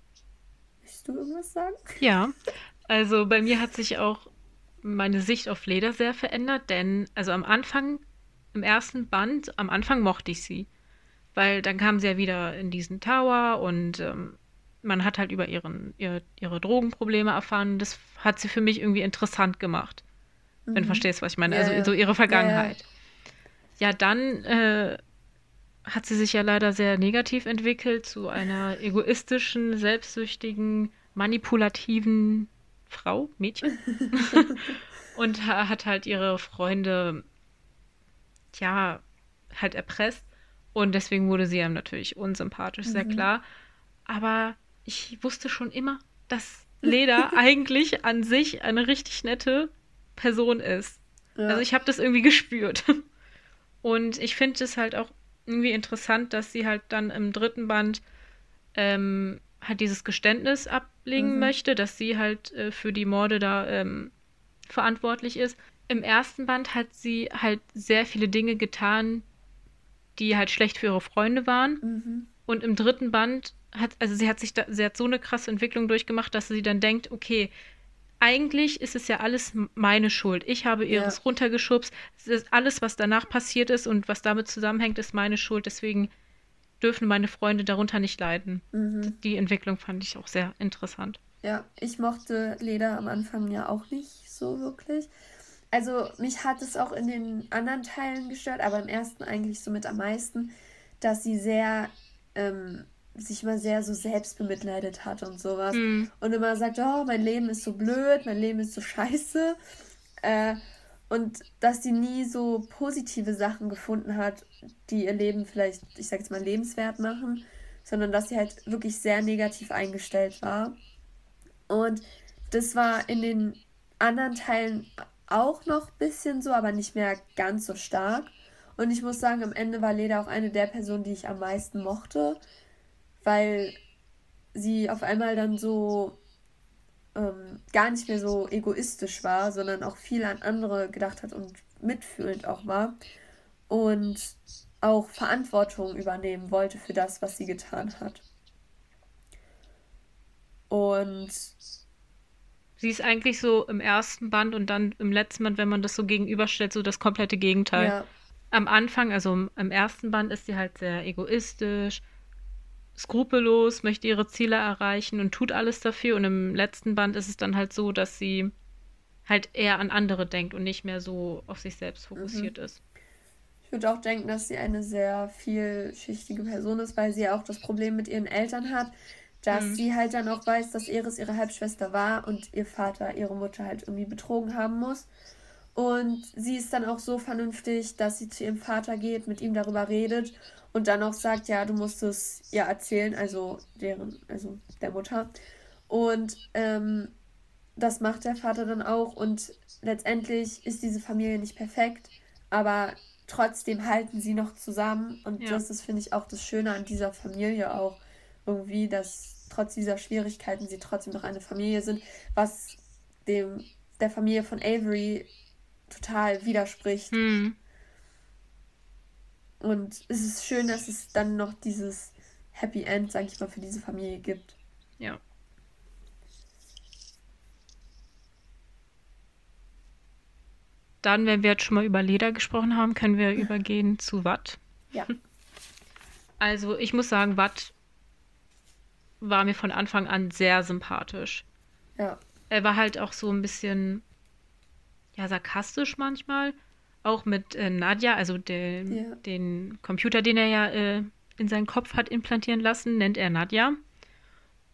möchtest 0.79 1.07
du 1.07 1.15
irgendwas 1.15 1.51
sagen? 1.51 1.75
Ja, 1.99 2.29
also 2.83 3.25
bei 3.25 3.41
mir 3.41 3.59
hat 3.59 3.73
sich 3.73 3.97
auch 3.97 4.27
meine 4.83 5.21
Sicht 5.21 5.49
auf 5.49 5.65
Leder 5.65 5.91
sehr 5.91 6.13
verändert, 6.13 6.69
denn 6.69 7.09
also 7.15 7.31
am 7.31 7.43
Anfang, 7.43 7.99
im 8.53 8.61
ersten 8.61 9.09
Band, 9.09 9.57
am 9.57 9.71
Anfang 9.71 10.01
mochte 10.01 10.31
ich 10.31 10.43
sie. 10.43 10.67
Weil 11.33 11.63
dann 11.63 11.77
kam 11.77 11.99
sie 11.99 12.07
ja 12.07 12.17
wieder 12.17 12.55
in 12.55 12.69
diesen 12.69 12.99
Tower 12.99 13.59
und 13.59 13.99
ähm, 13.99 14.37
man 14.83 15.03
hat 15.03 15.17
halt 15.17 15.31
über 15.31 15.47
ihren, 15.47 15.95
ihre, 15.97 16.21
ihre 16.39 16.61
Drogenprobleme 16.61 17.31
erfahren. 17.31 17.79
Das 17.79 17.97
hat 18.17 18.39
sie 18.39 18.49
für 18.49 18.61
mich 18.61 18.79
irgendwie 18.79 19.01
interessant 19.01 19.59
gemacht. 19.59 20.03
Mhm. 20.65 20.75
Wenn 20.75 20.75
du 20.75 20.81
mhm. 20.81 20.85
verstehst, 20.87 21.21
was 21.21 21.33
ich 21.33 21.37
meine. 21.37 21.55
Also 21.55 21.71
ja, 21.71 21.77
also 21.77 21.91
so 21.91 21.97
ihre 21.97 22.15
Vergangenheit. 22.15 22.83
Ja, 23.79 23.89
ja 23.89 23.93
dann 23.93 24.43
äh, 24.45 24.97
hat 25.83 26.05
sie 26.05 26.15
sich 26.15 26.33
ja 26.33 26.41
leider 26.41 26.73
sehr 26.73 26.97
negativ 26.97 27.45
entwickelt 27.45 28.05
zu 28.05 28.29
einer 28.29 28.79
egoistischen, 28.79 29.77
selbstsüchtigen, 29.77 30.91
manipulativen 31.13 32.47
Frau, 32.87 33.29
Mädchen. 33.37 33.77
und 35.17 35.45
hat 35.45 35.85
halt 35.85 36.05
ihre 36.05 36.39
Freunde, 36.39 37.23
ja, 38.59 39.01
halt 39.55 39.75
erpresst. 39.75 40.25
Und 40.71 40.93
deswegen 40.95 41.29
wurde 41.29 41.45
sie 41.45 41.59
ihm 41.59 41.73
natürlich 41.73 42.17
unsympathisch, 42.17 42.87
mhm. 42.87 42.91
sehr 42.91 43.05
klar. 43.05 43.43
Aber 44.05 44.55
ich 44.85 45.19
wusste 45.21 45.49
schon 45.49 45.71
immer, 45.71 45.99
dass 46.27 46.65
Leda 46.81 47.31
eigentlich 47.35 48.05
an 48.05 48.23
sich 48.23 48.63
eine 48.63 48.87
richtig 48.87 49.23
nette 49.23 49.69
Person 50.15 50.59
ist. 50.59 50.99
Ja. 51.37 51.47
Also 51.47 51.61
ich 51.61 51.73
habe 51.73 51.85
das 51.85 51.99
irgendwie 51.99 52.21
gespürt. 52.21 52.83
Und 53.81 54.17
ich 54.19 54.35
finde 54.35 54.63
es 54.63 54.77
halt 54.77 54.95
auch 54.95 55.11
irgendwie 55.45 55.71
interessant, 55.71 56.33
dass 56.33 56.51
sie 56.51 56.65
halt 56.65 56.81
dann 56.89 57.09
im 57.09 57.33
dritten 57.33 57.67
Band 57.67 58.01
ähm, 58.75 59.41
halt 59.61 59.81
dieses 59.81 60.03
Geständnis 60.03 60.67
ablegen 60.67 61.33
mhm. 61.33 61.39
möchte, 61.39 61.75
dass 61.75 61.97
sie 61.97 62.17
halt 62.17 62.51
äh, 62.53 62.71
für 62.71 62.93
die 62.93 63.05
Morde 63.05 63.39
da 63.39 63.67
ähm, 63.67 64.11
verantwortlich 64.69 65.37
ist. 65.37 65.57
Im 65.87 66.01
ersten 66.01 66.45
Band 66.45 66.75
hat 66.75 66.93
sie 66.93 67.29
halt 67.33 67.59
sehr 67.73 68.05
viele 68.05 68.29
Dinge 68.29 68.55
getan, 68.55 69.21
die 70.19 70.37
halt 70.37 70.49
schlecht 70.49 70.77
für 70.77 70.87
ihre 70.87 71.01
Freunde 71.01 71.45
waren. 71.45 71.73
Mhm. 71.81 72.27
Und 72.45 72.63
im 72.63 72.75
dritten 72.75 73.11
Band 73.11 73.53
hat, 73.71 73.91
also 73.99 74.15
sie 74.15 74.29
hat 74.29 74.39
sich 74.39 74.53
da, 74.53 74.65
sie 74.67 74.85
hat 74.85 74.97
so 74.97 75.05
eine 75.05 75.19
krasse 75.19 75.51
Entwicklung 75.51 75.87
durchgemacht, 75.87 76.33
dass 76.35 76.47
sie 76.47 76.61
dann 76.61 76.79
denkt, 76.79 77.11
okay, 77.11 77.49
eigentlich 78.23 78.79
ist 78.79 78.95
es 78.95 79.09
ja 79.09 79.17
alles 79.17 79.51
meine 79.75 80.09
Schuld. 80.09 80.45
Ich 80.47 80.65
habe 80.65 80.85
ihres 80.85 81.17
ja. 81.17 81.23
runtergeschubst. 81.23 81.93
alles, 82.51 82.81
was 82.81 82.95
danach 82.95 83.27
passiert 83.27 83.69
ist 83.69 83.85
und 83.85 84.07
was 84.07 84.21
damit 84.21 84.47
zusammenhängt, 84.47 84.97
ist 84.97 85.13
meine 85.13 85.35
Schuld. 85.35 85.65
Deswegen 85.65 86.09
dürfen 86.81 87.05
meine 87.05 87.27
Freunde 87.27 87.65
darunter 87.65 87.99
nicht 87.99 88.17
leiden. 88.21 88.61
Mhm. 88.71 89.19
Die 89.23 89.35
Entwicklung 89.35 89.77
fand 89.77 90.05
ich 90.05 90.15
auch 90.15 90.27
sehr 90.27 90.53
interessant. 90.57 91.19
Ja, 91.41 91.65
ich 91.77 91.99
mochte 91.99 92.55
Leda 92.61 92.97
am 92.97 93.09
Anfang 93.09 93.51
ja 93.51 93.67
auch 93.67 93.91
nicht 93.91 94.31
so 94.31 94.57
wirklich. 94.61 95.09
Also 95.69 96.07
mich 96.17 96.45
hat 96.45 96.61
es 96.61 96.77
auch 96.77 96.93
in 96.93 97.07
den 97.07 97.47
anderen 97.49 97.83
Teilen 97.83 98.29
gestört, 98.29 98.61
aber 98.61 98.81
im 98.81 98.87
ersten 98.87 99.23
eigentlich 99.23 99.59
somit 99.59 99.85
am 99.85 99.97
meisten, 99.97 100.51
dass 101.01 101.23
sie 101.23 101.37
sehr 101.37 101.89
ähm, 102.35 102.85
sich 103.15 103.43
mal 103.43 103.57
sehr 103.57 103.83
so 103.83 103.93
selbst 103.93 104.37
bemitleidet 104.37 105.05
hat 105.05 105.23
und 105.23 105.39
sowas. 105.39 105.75
Mhm. 105.75 106.11
Und 106.19 106.33
immer 106.33 106.55
sagt, 106.55 106.79
oh, 106.79 107.03
mein 107.05 107.21
Leben 107.21 107.49
ist 107.49 107.63
so 107.63 107.73
blöd, 107.73 108.25
mein 108.25 108.37
Leben 108.37 108.59
ist 108.59 108.73
so 108.73 108.81
scheiße. 108.81 109.55
Äh, 110.21 110.55
und 111.09 111.39
dass 111.59 111.83
sie 111.83 111.91
nie 111.91 112.25
so 112.25 112.65
positive 112.77 113.35
Sachen 113.35 113.69
gefunden 113.69 114.17
hat, 114.17 114.45
die 114.89 115.05
ihr 115.05 115.13
Leben 115.13 115.45
vielleicht, 115.45 115.83
ich 115.97 116.07
sag 116.07 116.19
jetzt 116.19 116.31
mal, 116.31 116.41
lebenswert 116.41 116.97
machen, 116.99 117.45
sondern 117.83 118.11
dass 118.11 118.29
sie 118.29 118.37
halt 118.37 118.65
wirklich 118.65 118.99
sehr 118.99 119.21
negativ 119.21 119.71
eingestellt 119.71 120.41
war. 120.41 120.75
Und 121.67 122.01
das 122.49 122.75
war 122.75 123.07
in 123.09 123.21
den 123.21 123.53
anderen 123.99 124.35
Teilen 124.35 124.87
auch 125.27 125.65
noch 125.65 125.87
ein 125.87 125.97
bisschen 125.99 126.41
so, 126.41 126.51
aber 126.51 126.71
nicht 126.71 126.95
mehr 126.95 127.17
ganz 127.35 127.65
so 127.65 127.75
stark. 127.75 128.25
Und 128.77 128.91
ich 128.91 129.01
muss 129.01 129.19
sagen, 129.19 129.43
am 129.43 129.53
Ende 129.53 129.81
war 129.81 129.93
Leda 129.93 130.21
auch 130.21 130.27
eine 130.27 130.49
der 130.49 130.67
Personen, 130.67 131.03
die 131.03 131.13
ich 131.13 131.27
am 131.27 131.39
meisten 131.39 131.83
mochte, 131.83 132.37
weil 133.23 133.73
sie 134.53 134.89
auf 134.89 135.03
einmal 135.03 135.35
dann 135.35 135.57
so 135.57 136.17
ähm, 137.15 137.61
gar 137.71 137.91
nicht 137.91 138.07
mehr 138.07 138.19
so 138.19 138.47
egoistisch 138.49 139.23
war, 139.23 139.51
sondern 139.51 139.83
auch 139.83 139.97
viel 139.97 140.23
an 140.23 140.41
andere 140.41 140.89
gedacht 140.89 141.23
hat 141.23 141.33
und 141.33 141.53
mitfühlend 141.81 142.47
auch 142.47 142.65
war 142.65 142.95
und 143.67 144.35
auch 144.81 145.09
Verantwortung 145.09 145.95
übernehmen 145.95 146.51
wollte 146.51 146.77
für 146.77 146.93
das, 146.93 147.21
was 147.21 147.37
sie 147.37 147.45
getan 147.45 147.93
hat. 147.99 148.21
Und 150.67 151.29
sie 152.77 152.89
ist 152.89 153.01
eigentlich 153.01 153.39
so 153.39 153.65
im 153.67 153.79
ersten 153.79 154.29
Band 154.29 154.55
und 154.55 154.69
dann 154.69 154.93
im 154.97 155.11
letzten 155.11 155.43
Band, 155.43 155.57
wenn 155.57 155.69
man 155.69 155.81
das 155.81 155.95
so 155.95 156.05
gegenüberstellt, 156.05 156.73
so 156.73 156.81
das 156.81 156.99
komplette 156.99 157.37
Gegenteil. 157.37 157.87
Ja. 157.87 158.05
Am 158.49 158.67
Anfang, 158.67 159.11
also 159.11 159.49
im 159.55 159.71
ersten 159.71 160.11
Band 160.11 160.31
ist 160.31 160.47
sie 160.47 160.55
halt 160.55 160.77
sehr 160.79 161.05
egoistisch, 161.05 162.01
skrupellos, 162.97 163.83
möchte 163.83 164.07
ihre 164.07 164.27
Ziele 164.27 164.55
erreichen 164.55 165.19
und 165.19 165.31
tut 165.31 165.51
alles 165.51 165.79
dafür. 165.79 166.15
Und 166.15 166.23
im 166.23 166.55
letzten 166.55 166.95
Band 166.95 167.15
ist 167.15 167.29
es 167.29 167.37
dann 167.37 167.55
halt 167.55 167.73
so, 167.73 167.91
dass 167.91 168.19
sie 168.19 168.51
halt 169.27 169.49
eher 169.53 169.79
an 169.79 169.89
andere 169.89 170.25
denkt 170.25 170.53
und 170.53 170.63
nicht 170.63 170.83
mehr 170.83 171.01
so 171.01 171.43
auf 171.47 171.59
sich 171.59 171.75
selbst 171.75 172.07
fokussiert 172.07 172.57
mhm. 172.57 172.63
ist. 172.65 172.81
Ich 173.63 173.71
würde 173.71 173.91
auch 173.91 174.01
denken, 174.01 174.27
dass 174.27 174.47
sie 174.47 174.57
eine 174.57 174.83
sehr 174.83 175.29
vielschichtige 175.29 176.43
Person 176.43 176.79
ist, 176.79 176.95
weil 176.95 177.11
sie 177.13 177.21
ja 177.21 177.35
auch 177.35 177.43
das 177.43 177.59
Problem 177.59 177.95
mit 177.95 178.07
ihren 178.07 178.27
Eltern 178.27 178.69
hat, 178.71 178.91
dass 179.41 179.63
mhm. 179.63 179.75
sie 179.75 179.95
halt 179.95 180.13
dann 180.13 180.27
auch 180.27 180.45
weiß, 180.45 180.71
dass 180.71 180.87
Eris 180.87 181.17
ihre 181.17 181.35
Halbschwester 181.35 181.91
war 181.91 182.27
und 182.27 182.53
ihr 182.53 182.65
Vater 182.65 183.15
ihre 183.15 183.35
Mutter 183.35 183.65
halt 183.65 183.83
irgendwie 183.83 184.05
betrogen 184.05 184.55
haben 184.55 184.79
muss. 184.79 185.07
Und 185.75 186.23
sie 186.35 186.57
ist 186.57 186.71
dann 186.71 186.85
auch 186.85 186.99
so 186.99 187.17
vernünftig, 187.17 187.95
dass 187.95 188.19
sie 188.19 188.29
zu 188.29 188.43
ihrem 188.43 188.57
Vater 188.57 188.97
geht, 188.97 189.27
mit 189.27 189.41
ihm 189.41 189.53
darüber 189.53 189.89
redet 189.89 190.33
und 190.71 190.87
dann 190.87 191.01
auch 191.01 191.13
sagt, 191.13 191.47
ja, 191.47 191.65
du 191.65 191.73
musst 191.73 192.03
es 192.03 192.41
ihr 192.51 192.63
erzählen, 192.63 193.15
also 193.15 193.59
deren, 193.81 194.19
also 194.27 194.57
der 194.81 194.91
Mutter. 194.91 195.29
Und 195.87 196.49
ähm, 196.53 197.09
das 197.75 198.01
macht 198.01 198.25
der 198.25 198.35
Vater 198.35 198.65
dann 198.65 198.81
auch 198.81 199.13
und 199.15 199.53
letztendlich 199.81 200.65
ist 200.65 200.83
diese 200.83 200.99
Familie 200.99 201.39
nicht 201.39 201.55
perfekt, 201.55 202.09
aber 202.49 202.93
trotzdem 203.25 203.87
halten 203.87 204.21
sie 204.21 204.33
noch 204.33 204.53
zusammen 204.55 205.21
und 205.25 205.41
ja. 205.41 205.49
das 205.49 205.69
ist, 205.69 205.81
finde 205.81 206.01
ich, 206.01 206.13
auch 206.13 206.27
das 206.27 206.43
Schöne 206.43 206.73
an 206.73 206.85
dieser 206.85 207.13
Familie 207.13 207.73
auch 207.73 207.99
irgendwie, 208.45 208.87
dass 208.87 209.47
trotz 209.49 209.73
dieser 209.73 209.97
Schwierigkeiten 209.97 210.67
sie 210.67 210.77
trotzdem 210.77 211.13
noch 211.13 211.23
eine 211.23 211.41
Familie 211.41 211.81
sind, 211.81 212.01
was 212.35 212.75
dem 213.27 213.63
der 213.99 214.09
Familie 214.09 214.43
von 214.43 214.59
Avery 214.59 215.25
total 215.95 216.45
widerspricht. 216.45 217.11
Hm. 217.11 217.55
Und 219.59 220.01
es 220.09 220.21
ist 220.21 220.45
schön, 220.45 220.67
dass 220.67 220.87
es 220.87 221.07
dann 221.09 221.37
noch 221.37 221.53
dieses 221.53 222.11
Happy 222.51 222.83
End, 222.83 223.11
sag 223.11 223.25
ich 223.25 223.39
mal, 223.39 223.47
für 223.47 223.61
diese 223.61 223.79
Familie 223.79 224.19
gibt. 224.19 224.55
Ja. 224.99 225.19
Dann, 231.01 231.25
wenn 231.25 231.43
wir 231.43 231.51
jetzt 231.51 231.63
schon 231.63 231.75
mal 231.75 231.85
über 231.85 232.01
Leder 232.01 232.31
gesprochen 232.31 232.77
haben, 232.77 232.93
können 232.93 233.17
wir 233.17 233.31
übergehen 233.31 233.99
zu 233.99 234.23
Watt. 234.23 234.57
Ja. 234.91 235.05
Also 236.39 236.77
ich 236.77 236.93
muss 236.93 237.09
sagen, 237.09 237.37
Watt 237.37 237.73
war 239.19 239.45
mir 239.45 239.55
von 239.55 239.71
Anfang 239.71 240.07
an 240.07 240.31
sehr 240.31 240.63
sympathisch. 240.63 241.45
Ja. 241.97 242.17
Er 242.49 242.63
war 242.63 242.75
halt 242.75 242.99
auch 242.99 243.13
so 243.13 243.31
ein 243.31 243.41
bisschen, 243.41 244.03
ja, 245.15 245.27
sarkastisch 245.27 245.97
manchmal. 245.97 246.53
Auch 247.03 247.25
mit 247.25 247.55
äh, 247.55 247.69
Nadja, 247.69 248.15
also 248.15 248.37
den, 248.37 248.95
ja. 248.95 249.15
den 249.15 249.79
Computer, 249.81 250.21
den 250.21 250.37
er 250.37 250.47
ja 250.47 250.67
äh, 250.67 251.03
in 251.37 251.47
seinen 251.47 251.67
Kopf 251.67 251.95
hat 251.95 252.09
implantieren 252.09 252.61
lassen, 252.61 252.97
nennt 252.97 253.17
er 253.17 253.29
Nadja. 253.29 253.73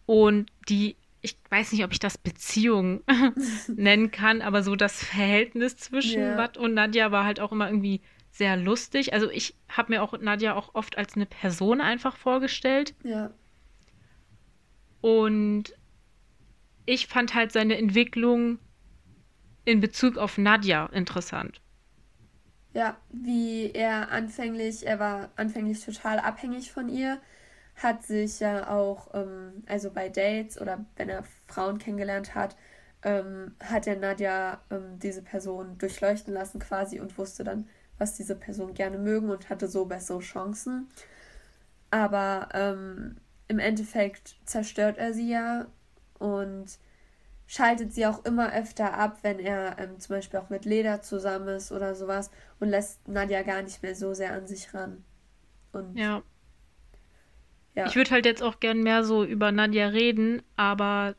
Und 0.06 0.50
die 0.68 0.96
ich 1.22 1.36
weiß 1.50 1.72
nicht, 1.72 1.84
ob 1.84 1.92
ich 1.92 1.98
das 1.98 2.16
Beziehung 2.18 3.02
nennen 3.68 4.10
kann, 4.10 4.40
aber 4.42 4.62
so 4.62 4.74
das 4.76 5.04
Verhältnis 5.04 5.76
zwischen. 5.76 6.36
Watt 6.36 6.56
und 6.56 6.74
Nadja 6.74 7.12
war 7.12 7.24
halt 7.24 7.40
auch 7.40 7.52
immer 7.52 7.68
irgendwie 7.68 8.00
sehr 8.30 8.56
lustig. 8.56 9.12
Also 9.12 9.30
ich 9.30 9.54
habe 9.68 9.92
mir 9.92 10.02
auch 10.02 10.18
Nadja 10.18 10.54
auch 10.54 10.74
oft 10.74 10.96
als 10.96 11.14
eine 11.14 11.26
Person 11.26 11.80
einfach 11.80 12.16
vorgestellt. 12.16 12.94
Ja. 13.02 13.30
Und 15.00 15.74
ich 16.86 17.06
fand 17.06 17.34
halt 17.34 17.52
seine 17.52 17.76
Entwicklung 17.76 18.58
in 19.64 19.80
Bezug 19.80 20.18
auf 20.18 20.38
Nadja 20.38 20.86
interessant. 20.86 21.60
Ja, 22.72 22.96
wie 23.10 23.70
er 23.72 24.10
anfänglich, 24.12 24.86
er 24.86 24.98
war 24.98 25.30
anfänglich 25.36 25.84
total 25.84 26.18
abhängig 26.20 26.70
von 26.72 26.88
ihr 26.88 27.20
hat 27.82 28.02
sich 28.04 28.40
ja 28.40 28.68
auch, 28.68 29.08
ähm, 29.14 29.62
also 29.66 29.90
bei 29.90 30.08
Dates 30.08 30.60
oder 30.60 30.84
wenn 30.96 31.08
er 31.08 31.24
Frauen 31.46 31.78
kennengelernt 31.78 32.34
hat, 32.34 32.56
ähm, 33.02 33.54
hat 33.60 33.86
er 33.86 33.96
Nadja 33.96 34.60
ähm, 34.70 34.98
diese 34.98 35.22
Person 35.22 35.78
durchleuchten 35.78 36.34
lassen 36.34 36.60
quasi 36.60 37.00
und 37.00 37.16
wusste 37.16 37.44
dann, 37.44 37.68
was 37.98 38.16
diese 38.16 38.36
Person 38.36 38.74
gerne 38.74 38.98
mögen 38.98 39.30
und 39.30 39.48
hatte 39.48 39.68
so 39.68 39.86
bessere 39.86 40.20
Chancen. 40.20 40.88
Aber 41.90 42.48
ähm, 42.52 43.16
im 43.48 43.58
Endeffekt 43.58 44.36
zerstört 44.44 44.98
er 44.98 45.14
sie 45.14 45.30
ja 45.30 45.66
und 46.18 46.78
schaltet 47.50 47.92
sie 47.92 48.06
auch 48.06 48.24
immer 48.24 48.54
öfter 48.54 48.94
ab, 48.94 49.18
wenn 49.22 49.40
er 49.40 49.76
ähm, 49.80 49.98
zum 49.98 50.14
Beispiel 50.14 50.38
auch 50.38 50.50
mit 50.50 50.64
Leder 50.64 51.02
zusammen 51.02 51.48
ist 51.48 51.72
oder 51.72 51.96
sowas 51.96 52.30
und 52.60 52.68
lässt 52.68 53.08
Nadja 53.08 53.42
gar 53.42 53.60
nicht 53.62 53.82
mehr 53.82 53.96
so 53.96 54.14
sehr 54.14 54.32
an 54.32 54.46
sich 54.46 54.72
ran. 54.72 55.02
Und 55.72 55.98
ja. 55.98 56.22
Ja. 57.74 57.86
Ich 57.86 57.96
würde 57.96 58.12
halt 58.12 58.24
jetzt 58.24 58.44
auch 58.44 58.60
gern 58.60 58.84
mehr 58.84 59.02
so 59.02 59.24
über 59.24 59.50
Nadja 59.50 59.88
reden, 59.88 60.42
aber 60.54 61.16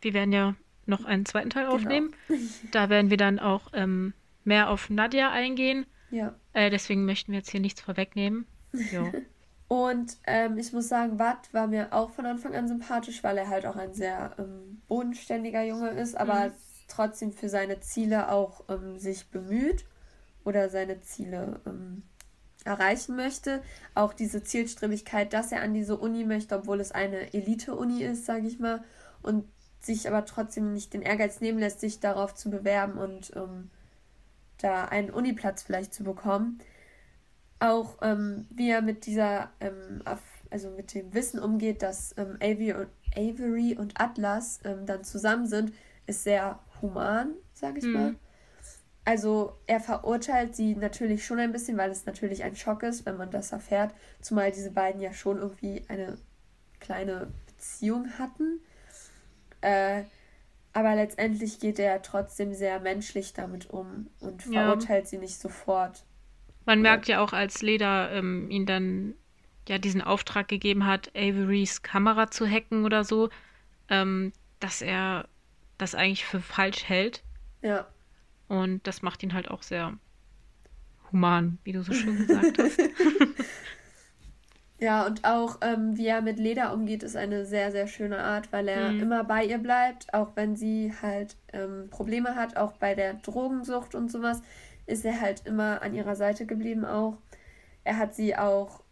wir 0.00 0.14
werden 0.14 0.32
ja 0.32 0.54
noch 0.86 1.04
einen 1.04 1.26
zweiten 1.26 1.50
Teil 1.50 1.64
genau. 1.64 1.76
aufnehmen. 1.76 2.16
Da 2.70 2.88
werden 2.88 3.10
wir 3.10 3.18
dann 3.18 3.38
auch 3.38 3.72
ähm, 3.74 4.14
mehr 4.44 4.70
auf 4.70 4.88
Nadja 4.88 5.32
eingehen. 5.32 5.84
Ja. 6.10 6.34
Äh, 6.54 6.70
deswegen 6.70 7.04
möchten 7.04 7.32
wir 7.32 7.40
jetzt 7.40 7.50
hier 7.50 7.60
nichts 7.60 7.82
vorwegnehmen. 7.82 8.46
Und 9.72 10.18
ähm, 10.26 10.58
ich 10.58 10.74
muss 10.74 10.88
sagen, 10.88 11.18
Watt 11.18 11.48
war 11.54 11.66
mir 11.66 11.94
auch 11.94 12.10
von 12.10 12.26
Anfang 12.26 12.54
an 12.54 12.68
sympathisch, 12.68 13.24
weil 13.24 13.38
er 13.38 13.48
halt 13.48 13.64
auch 13.64 13.76
ein 13.76 13.94
sehr 13.94 14.34
ähm, 14.38 14.82
bodenständiger 14.86 15.62
Junge 15.62 15.88
ist, 15.88 16.14
aber 16.14 16.48
mhm. 16.48 16.52
trotzdem 16.88 17.32
für 17.32 17.48
seine 17.48 17.80
Ziele 17.80 18.30
auch 18.30 18.64
ähm, 18.68 18.98
sich 18.98 19.30
bemüht 19.30 19.86
oder 20.44 20.68
seine 20.68 21.00
Ziele 21.00 21.62
ähm, 21.64 22.02
erreichen 22.66 23.16
möchte. 23.16 23.62
Auch 23.94 24.12
diese 24.12 24.44
Zielstrebigkeit, 24.44 25.32
dass 25.32 25.52
er 25.52 25.62
an 25.62 25.72
diese 25.72 25.96
Uni 25.96 26.26
möchte, 26.26 26.54
obwohl 26.54 26.78
es 26.78 26.92
eine 26.92 27.32
Elite-Uni 27.32 28.02
ist, 28.02 28.26
sage 28.26 28.48
ich 28.48 28.58
mal, 28.58 28.84
und 29.22 29.46
sich 29.80 30.06
aber 30.06 30.26
trotzdem 30.26 30.74
nicht 30.74 30.92
den 30.92 31.00
Ehrgeiz 31.00 31.40
nehmen 31.40 31.58
lässt, 31.58 31.80
sich 31.80 31.98
darauf 31.98 32.34
zu 32.34 32.50
bewerben 32.50 32.98
und 32.98 33.32
ähm, 33.36 33.70
da 34.58 34.84
einen 34.84 35.08
Uniplatz 35.08 35.62
vielleicht 35.62 35.94
zu 35.94 36.04
bekommen. 36.04 36.58
Auch 37.62 37.98
ähm, 38.02 38.48
wie 38.50 38.70
er 38.70 38.82
mit 38.82 39.06
dieser, 39.06 39.52
ähm, 39.60 40.02
also 40.50 40.70
mit 40.70 40.92
dem 40.94 41.14
Wissen 41.14 41.38
umgeht, 41.38 41.80
dass 41.82 42.12
ähm, 42.18 42.36
Avery, 42.40 42.72
und, 42.72 42.88
Avery 43.14 43.76
und 43.78 44.00
Atlas 44.00 44.58
ähm, 44.64 44.84
dann 44.84 45.04
zusammen 45.04 45.46
sind, 45.46 45.72
ist 46.08 46.24
sehr 46.24 46.58
human, 46.80 47.34
sage 47.54 47.78
ich 47.78 47.84
mhm. 47.84 47.92
mal. 47.92 48.14
Also 49.04 49.56
er 49.68 49.78
verurteilt 49.78 50.56
sie 50.56 50.74
natürlich 50.74 51.24
schon 51.24 51.38
ein 51.38 51.52
bisschen, 51.52 51.76
weil 51.76 51.92
es 51.92 52.04
natürlich 52.04 52.42
ein 52.42 52.56
Schock 52.56 52.82
ist, 52.82 53.06
wenn 53.06 53.16
man 53.16 53.30
das 53.30 53.52
erfährt, 53.52 53.94
zumal 54.20 54.50
diese 54.50 54.72
beiden 54.72 55.00
ja 55.00 55.12
schon 55.12 55.38
irgendwie 55.38 55.84
eine 55.86 56.18
kleine 56.80 57.28
Beziehung 57.46 58.18
hatten. 58.18 58.60
Äh, 59.60 60.02
aber 60.72 60.96
letztendlich 60.96 61.60
geht 61.60 61.78
er 61.78 62.02
trotzdem 62.02 62.54
sehr 62.54 62.80
menschlich 62.80 63.34
damit 63.34 63.70
um 63.70 64.08
und 64.18 64.42
verurteilt 64.42 65.04
ja. 65.04 65.10
sie 65.10 65.18
nicht 65.18 65.38
sofort. 65.38 66.04
Man 66.64 66.78
ja. 66.78 66.82
merkt 66.82 67.08
ja 67.08 67.20
auch, 67.20 67.32
als 67.32 67.62
Leda 67.62 68.10
ähm, 68.10 68.50
ihn 68.50 68.66
dann 68.66 69.14
ja 69.68 69.78
diesen 69.78 70.02
Auftrag 70.02 70.48
gegeben 70.48 70.86
hat, 70.86 71.10
Averys 71.14 71.82
Kamera 71.82 72.30
zu 72.30 72.46
hacken 72.46 72.84
oder 72.84 73.04
so, 73.04 73.30
ähm, 73.88 74.32
dass 74.60 74.82
er 74.82 75.28
das 75.78 75.94
eigentlich 75.94 76.24
für 76.24 76.40
falsch 76.40 76.84
hält. 76.84 77.22
Ja. 77.62 77.86
Und 78.48 78.86
das 78.86 79.02
macht 79.02 79.22
ihn 79.22 79.34
halt 79.34 79.50
auch 79.50 79.62
sehr 79.62 79.96
human, 81.10 81.58
wie 81.64 81.72
du 81.72 81.82
so 81.82 81.92
schön 81.92 82.18
gesagt 82.18 82.58
hast. 82.58 82.78
ja, 84.78 85.06
und 85.06 85.24
auch 85.24 85.58
ähm, 85.60 85.96
wie 85.96 86.06
er 86.06 86.22
mit 86.22 86.38
Leda 86.38 86.72
umgeht, 86.72 87.02
ist 87.02 87.16
eine 87.16 87.44
sehr, 87.44 87.70
sehr 87.72 87.86
schöne 87.86 88.18
Art, 88.18 88.52
weil 88.52 88.68
er 88.68 88.90
mhm. 88.90 89.00
immer 89.00 89.24
bei 89.24 89.44
ihr 89.44 89.58
bleibt, 89.58 90.12
auch 90.12 90.32
wenn 90.34 90.56
sie 90.56 90.92
halt 91.02 91.36
ähm, 91.52 91.88
Probleme 91.90 92.34
hat, 92.34 92.56
auch 92.56 92.72
bei 92.72 92.94
der 92.94 93.14
Drogensucht 93.14 93.94
und 93.94 94.10
sowas, 94.10 94.42
ist 94.86 95.04
er 95.04 95.20
halt 95.20 95.46
immer 95.46 95.82
an 95.82 95.94
ihrer 95.94 96.16
Seite 96.16 96.46
geblieben 96.46 96.84
auch. 96.84 97.18
Er 97.84 97.98
hat 97.98 98.14
sie 98.14 98.36
auch 98.36 98.82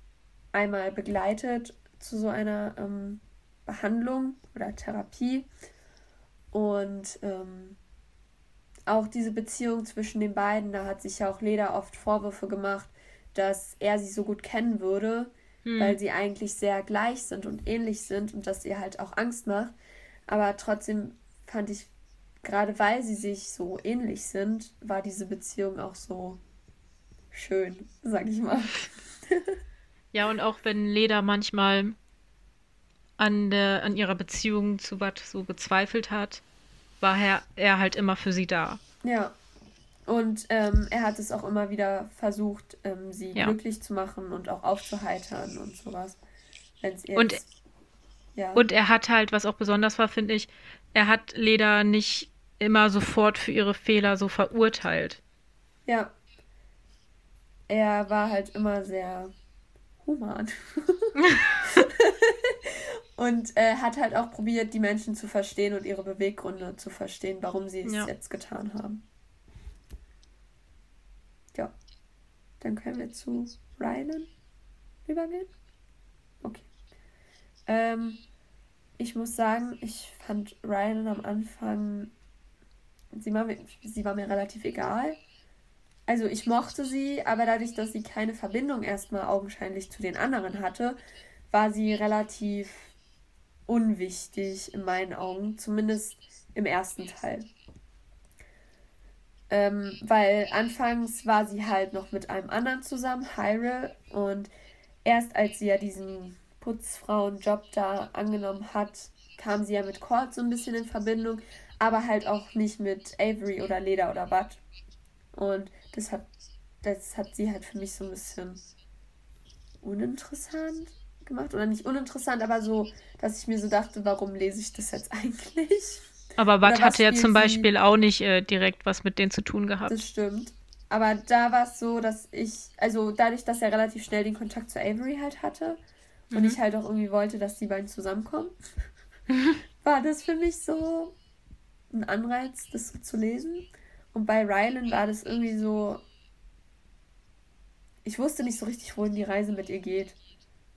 einmal 0.53 0.93
begleitet 0.93 1.75
zu 1.99 2.19
so 2.19 2.29
einer 2.29 2.75
ähm, 2.79 3.21
Behandlung 3.67 4.35
oder 4.55 4.75
Therapie. 4.75 5.45
Und 6.51 7.19
ähm, 7.23 7.77
auch 8.85 9.07
diese 9.07 9.31
Beziehung 9.33 9.85
zwischen 9.85 10.21
den 10.21 10.35
beiden, 10.35 10.73
da 10.73 10.85
hat 10.85 11.03
sich 11.03 11.21
ja 11.21 11.31
auch 11.31 11.41
Leda 11.41 11.77
oft 11.77 11.95
Vorwürfe 11.95 12.49
gemacht, 12.49 12.89
dass 13.35 13.77
er 13.79 13.99
sie 13.99 14.13
so 14.13 14.25
gut 14.25 14.43
kennen 14.43 14.81
würde, 14.81 15.31
hm. 15.63 15.79
weil 15.79 15.99
sie 15.99 16.11
eigentlich 16.11 16.55
sehr 16.55 16.83
gleich 16.83 17.23
sind 17.23 17.47
und 17.47 17.69
ähnlich 17.69 18.03
sind 18.03 18.35
und 18.35 18.47
dass 18.47 18.65
ihr 18.65 18.81
halt 18.81 18.99
auch 18.99 19.17
Angst 19.17 19.47
macht. 19.47 19.73
Aber 20.27 20.57
trotzdem 20.57 21.13
fand 21.47 21.71
ich, 21.71 21.87
gerade 22.43 22.79
weil 22.79 23.03
sie 23.03 23.15
sich 23.15 23.51
so 23.51 23.79
ähnlich 23.85 24.25
sind, 24.25 24.73
war 24.81 25.03
diese 25.03 25.27
Beziehung 25.27 25.79
auch 25.79 25.95
so 25.95 26.39
schön, 27.31 27.89
sag 28.03 28.27
ich 28.29 28.39
mal. 28.39 28.61
ja, 30.13 30.29
und 30.29 30.41
auch 30.41 30.59
wenn 30.63 30.87
Leda 30.87 31.23
manchmal 31.23 31.93
an, 33.17 33.51
der, 33.51 33.83
an 33.83 33.97
ihrer 33.97 34.15
Beziehung 34.15 34.79
zu 34.79 35.01
Watt 35.01 35.19
so 35.19 35.45
gezweifelt 35.45 36.11
hat, 36.11 36.43
war 37.01 37.19
er, 37.19 37.43
er 37.57 37.79
halt 37.79 37.97
immer 37.97 38.17
für 38.17 38.33
sie 38.33 38.47
da. 38.47 38.79
Ja. 39.03 39.33
Und 40.07 40.47
ähm, 40.49 40.89
er 40.91 41.03
hat 41.03 41.19
es 41.19 41.31
auch 41.31 41.45
immer 41.45 41.71
wieder 41.71 42.11
versucht, 42.17 42.79
ähm, 42.83 43.13
sie 43.13 43.33
ja. 43.33 43.45
glücklich 43.45 43.83
zu 43.83 43.93
machen 43.93 44.33
und 44.33 44.49
auch 44.49 44.65
aufzuheitern 44.65 45.59
und 45.59 45.77
sowas. 45.77 46.17
Wenn's 46.81 47.05
jetzt, 47.07 47.19
und, 47.19 47.37
ja. 48.35 48.53
und 48.53 48.73
er 48.73 48.89
hat 48.89 49.09
halt, 49.09 49.33
was 49.33 49.47
auch 49.47 49.55
besonders 49.55 49.99
war, 49.99 50.09
finde 50.09 50.35
ich, 50.35 50.49
er 50.95 51.07
hat 51.07 51.37
Leda 51.37 51.85
nicht 51.85 52.31
immer 52.59 52.91
sofort 52.91 53.39
für 53.39 53.53
ihre 53.53 53.75
Fehler 53.75 54.17
so 54.17 54.29
verurteilt. 54.29 55.23
Ja. 55.87 56.11
Er 57.69 58.11
war 58.11 58.31
halt 58.31 58.51
immer 58.51 58.85
sehr 58.85 59.31
human. 60.07 60.49
und 63.17 63.57
äh, 63.57 63.77
hat 63.77 63.97
halt 63.97 64.15
auch 64.15 64.31
probiert, 64.31 64.75
die 64.75 64.81
Menschen 64.81 65.15
zu 65.15 65.29
verstehen 65.29 65.75
und 65.75 65.85
ihre 65.85 66.03
Beweggründe 66.03 66.77
zu 66.77 66.91
verstehen, 66.91 67.39
warum 67.41 67.69
sie 67.69 67.81
es 67.81 67.93
ja. 67.93 68.07
jetzt 68.07 68.31
getan 68.31 68.75
haben. 68.75 69.07
Ja. 71.57 71.73
Dann 72.61 72.75
können 72.75 72.99
wir 72.99 73.13
zu 73.13 73.47
Rylan 73.79 74.27
übergehen. 75.07 75.47
Okay. 76.43 76.63
Ähm, 77.67 78.19
ich 79.01 79.17
muss 79.17 79.35
sagen, 79.35 79.79
ich 79.81 80.13
fand 80.27 80.57
Rylan 80.63 81.09
am 81.09 81.25
Anfang, 81.25 82.11
sie 83.19 83.33
war, 83.33 83.45
mir, 83.45 83.57
sie 83.83 84.05
war 84.05 84.15
mir 84.15 84.29
relativ 84.29 84.65
egal. 84.65 85.17
Also 86.05 86.27
ich 86.27 86.47
mochte 86.47 86.85
sie, 86.85 87.25
aber 87.25 87.47
dadurch, 87.47 87.75
dass 87.75 87.93
sie 87.93 88.03
keine 88.03 88.35
Verbindung 88.35 88.83
erstmal 88.83 89.25
augenscheinlich 89.25 89.91
zu 89.91 90.03
den 90.03 90.19
anderen 90.19 90.61
hatte, 90.61 90.97
war 91.51 91.73
sie 91.73 91.95
relativ 91.95 92.71
unwichtig 93.67 94.75
in 94.75 94.85
meinen 94.85 95.15
Augen, 95.15 95.57
zumindest 95.57 96.17
im 96.55 96.67
ersten 96.67 97.07
Teil. 97.07 97.45
Ähm, 99.49 99.99
weil 100.03 100.47
anfangs 100.53 101.25
war 101.25 101.47
sie 101.47 101.65
halt 101.65 101.95
noch 101.95 102.13
mit 102.13 102.29
einem 102.29 102.51
anderen 102.51 102.83
zusammen, 102.83 103.27
Hyrule, 103.37 103.97
und 104.11 104.51
erst 105.05 105.35
als 105.35 105.59
sie 105.59 105.67
ja 105.67 105.79
diesen 105.79 106.37
Putzfrauenjob 106.61 107.73
da 107.73 108.11
angenommen 108.13 108.73
hat, 108.75 108.93
kam 109.39 109.65
sie 109.65 109.75
ja 109.75 109.83
mit 109.83 110.01
Cord 110.01 110.35
so 110.35 110.43
ein 110.43 110.51
bisschen 110.51 110.75
in 110.75 110.85
Verbindung, 110.85 111.41
aber 111.79 112.07
halt 112.07 112.27
auch 112.27 112.55
nicht 112.55 112.81
mit 112.81 113.15
Avery 113.19 113.63
oder 113.63 113.81
Leder 113.81 114.11
oder 114.11 114.31
Watt. 114.31 114.59
Und 115.33 115.71
das 115.93 116.13
hat, 116.13 116.27
das 116.83 117.17
hat 117.17 117.35
sie 117.35 117.51
halt 117.51 117.65
für 117.65 117.79
mich 117.79 117.93
so 117.93 118.05
ein 118.05 118.11
bisschen 118.11 118.61
uninteressant 119.81 120.89
gemacht. 121.25 121.55
Oder 121.55 121.67
nicht 121.67 121.87
uninteressant, 121.87 122.43
aber 122.43 122.61
so, 122.61 122.87
dass 123.19 123.41
ich 123.41 123.49
mir 123.49 123.59
so 123.59 123.69
dachte, 123.69 124.05
warum 124.05 124.35
lese 124.35 124.61
ich 124.61 124.73
das 124.73 124.91
jetzt 124.91 125.11
eigentlich? 125.13 126.01
Aber 126.37 126.61
Watt 126.61 126.81
hatte 126.81 127.03
ja 127.03 127.13
zum 127.13 127.33
Beispiel 127.33 127.77
auch 127.77 127.97
nicht 127.97 128.21
äh, 128.21 128.43
direkt 128.43 128.87
was 128.87 129.05
mit 129.05 129.19
denen 129.19 129.31
zu 129.31 129.43
tun 129.43 129.67
gehabt. 129.67 129.91
Das 129.91 130.07
stimmt. 130.07 130.53
Aber 130.89 131.15
da 131.15 131.53
war 131.53 131.65
es 131.65 131.79
so, 131.79 132.01
dass 132.01 132.29
ich, 132.33 132.69
also 132.77 133.13
dadurch, 133.13 133.45
dass 133.45 133.63
er 133.63 133.73
relativ 133.73 134.05
schnell 134.05 134.25
den 134.25 134.35
Kontakt 134.35 134.71
zu 134.71 134.81
Avery 134.81 135.19
halt 135.21 135.43
hatte 135.43 135.77
mhm. 136.31 136.39
und 136.39 136.45
ich 136.45 136.59
halt 136.59 136.75
auch 136.75 136.85
irgendwie 136.85 137.11
wollte, 137.11 137.39
dass 137.39 137.59
die 137.59 137.67
beiden 137.67 137.89
zusammenkommen, 137.89 138.51
war 139.85 140.03
das 140.03 140.23
für 140.23 140.35
mich 140.35 140.59
so 140.59 141.15
ein 141.93 142.05
Anreiz, 142.05 142.69
das 142.71 142.93
zu 143.03 143.17
lesen. 143.17 143.67
Und 144.13 144.27
bei 144.27 144.45
Rylan 144.45 144.91
war 144.91 145.07
das 145.07 145.23
irgendwie 145.23 145.57
so. 145.57 146.01
Ich 148.05 148.19
wusste 148.19 148.43
nicht 148.43 148.59
so 148.59 148.67
richtig, 148.67 148.97
wohin 148.97 149.15
die 149.15 149.23
Reise 149.23 149.53
mit 149.53 149.69
ihr 149.69 149.81
geht. 149.81 150.15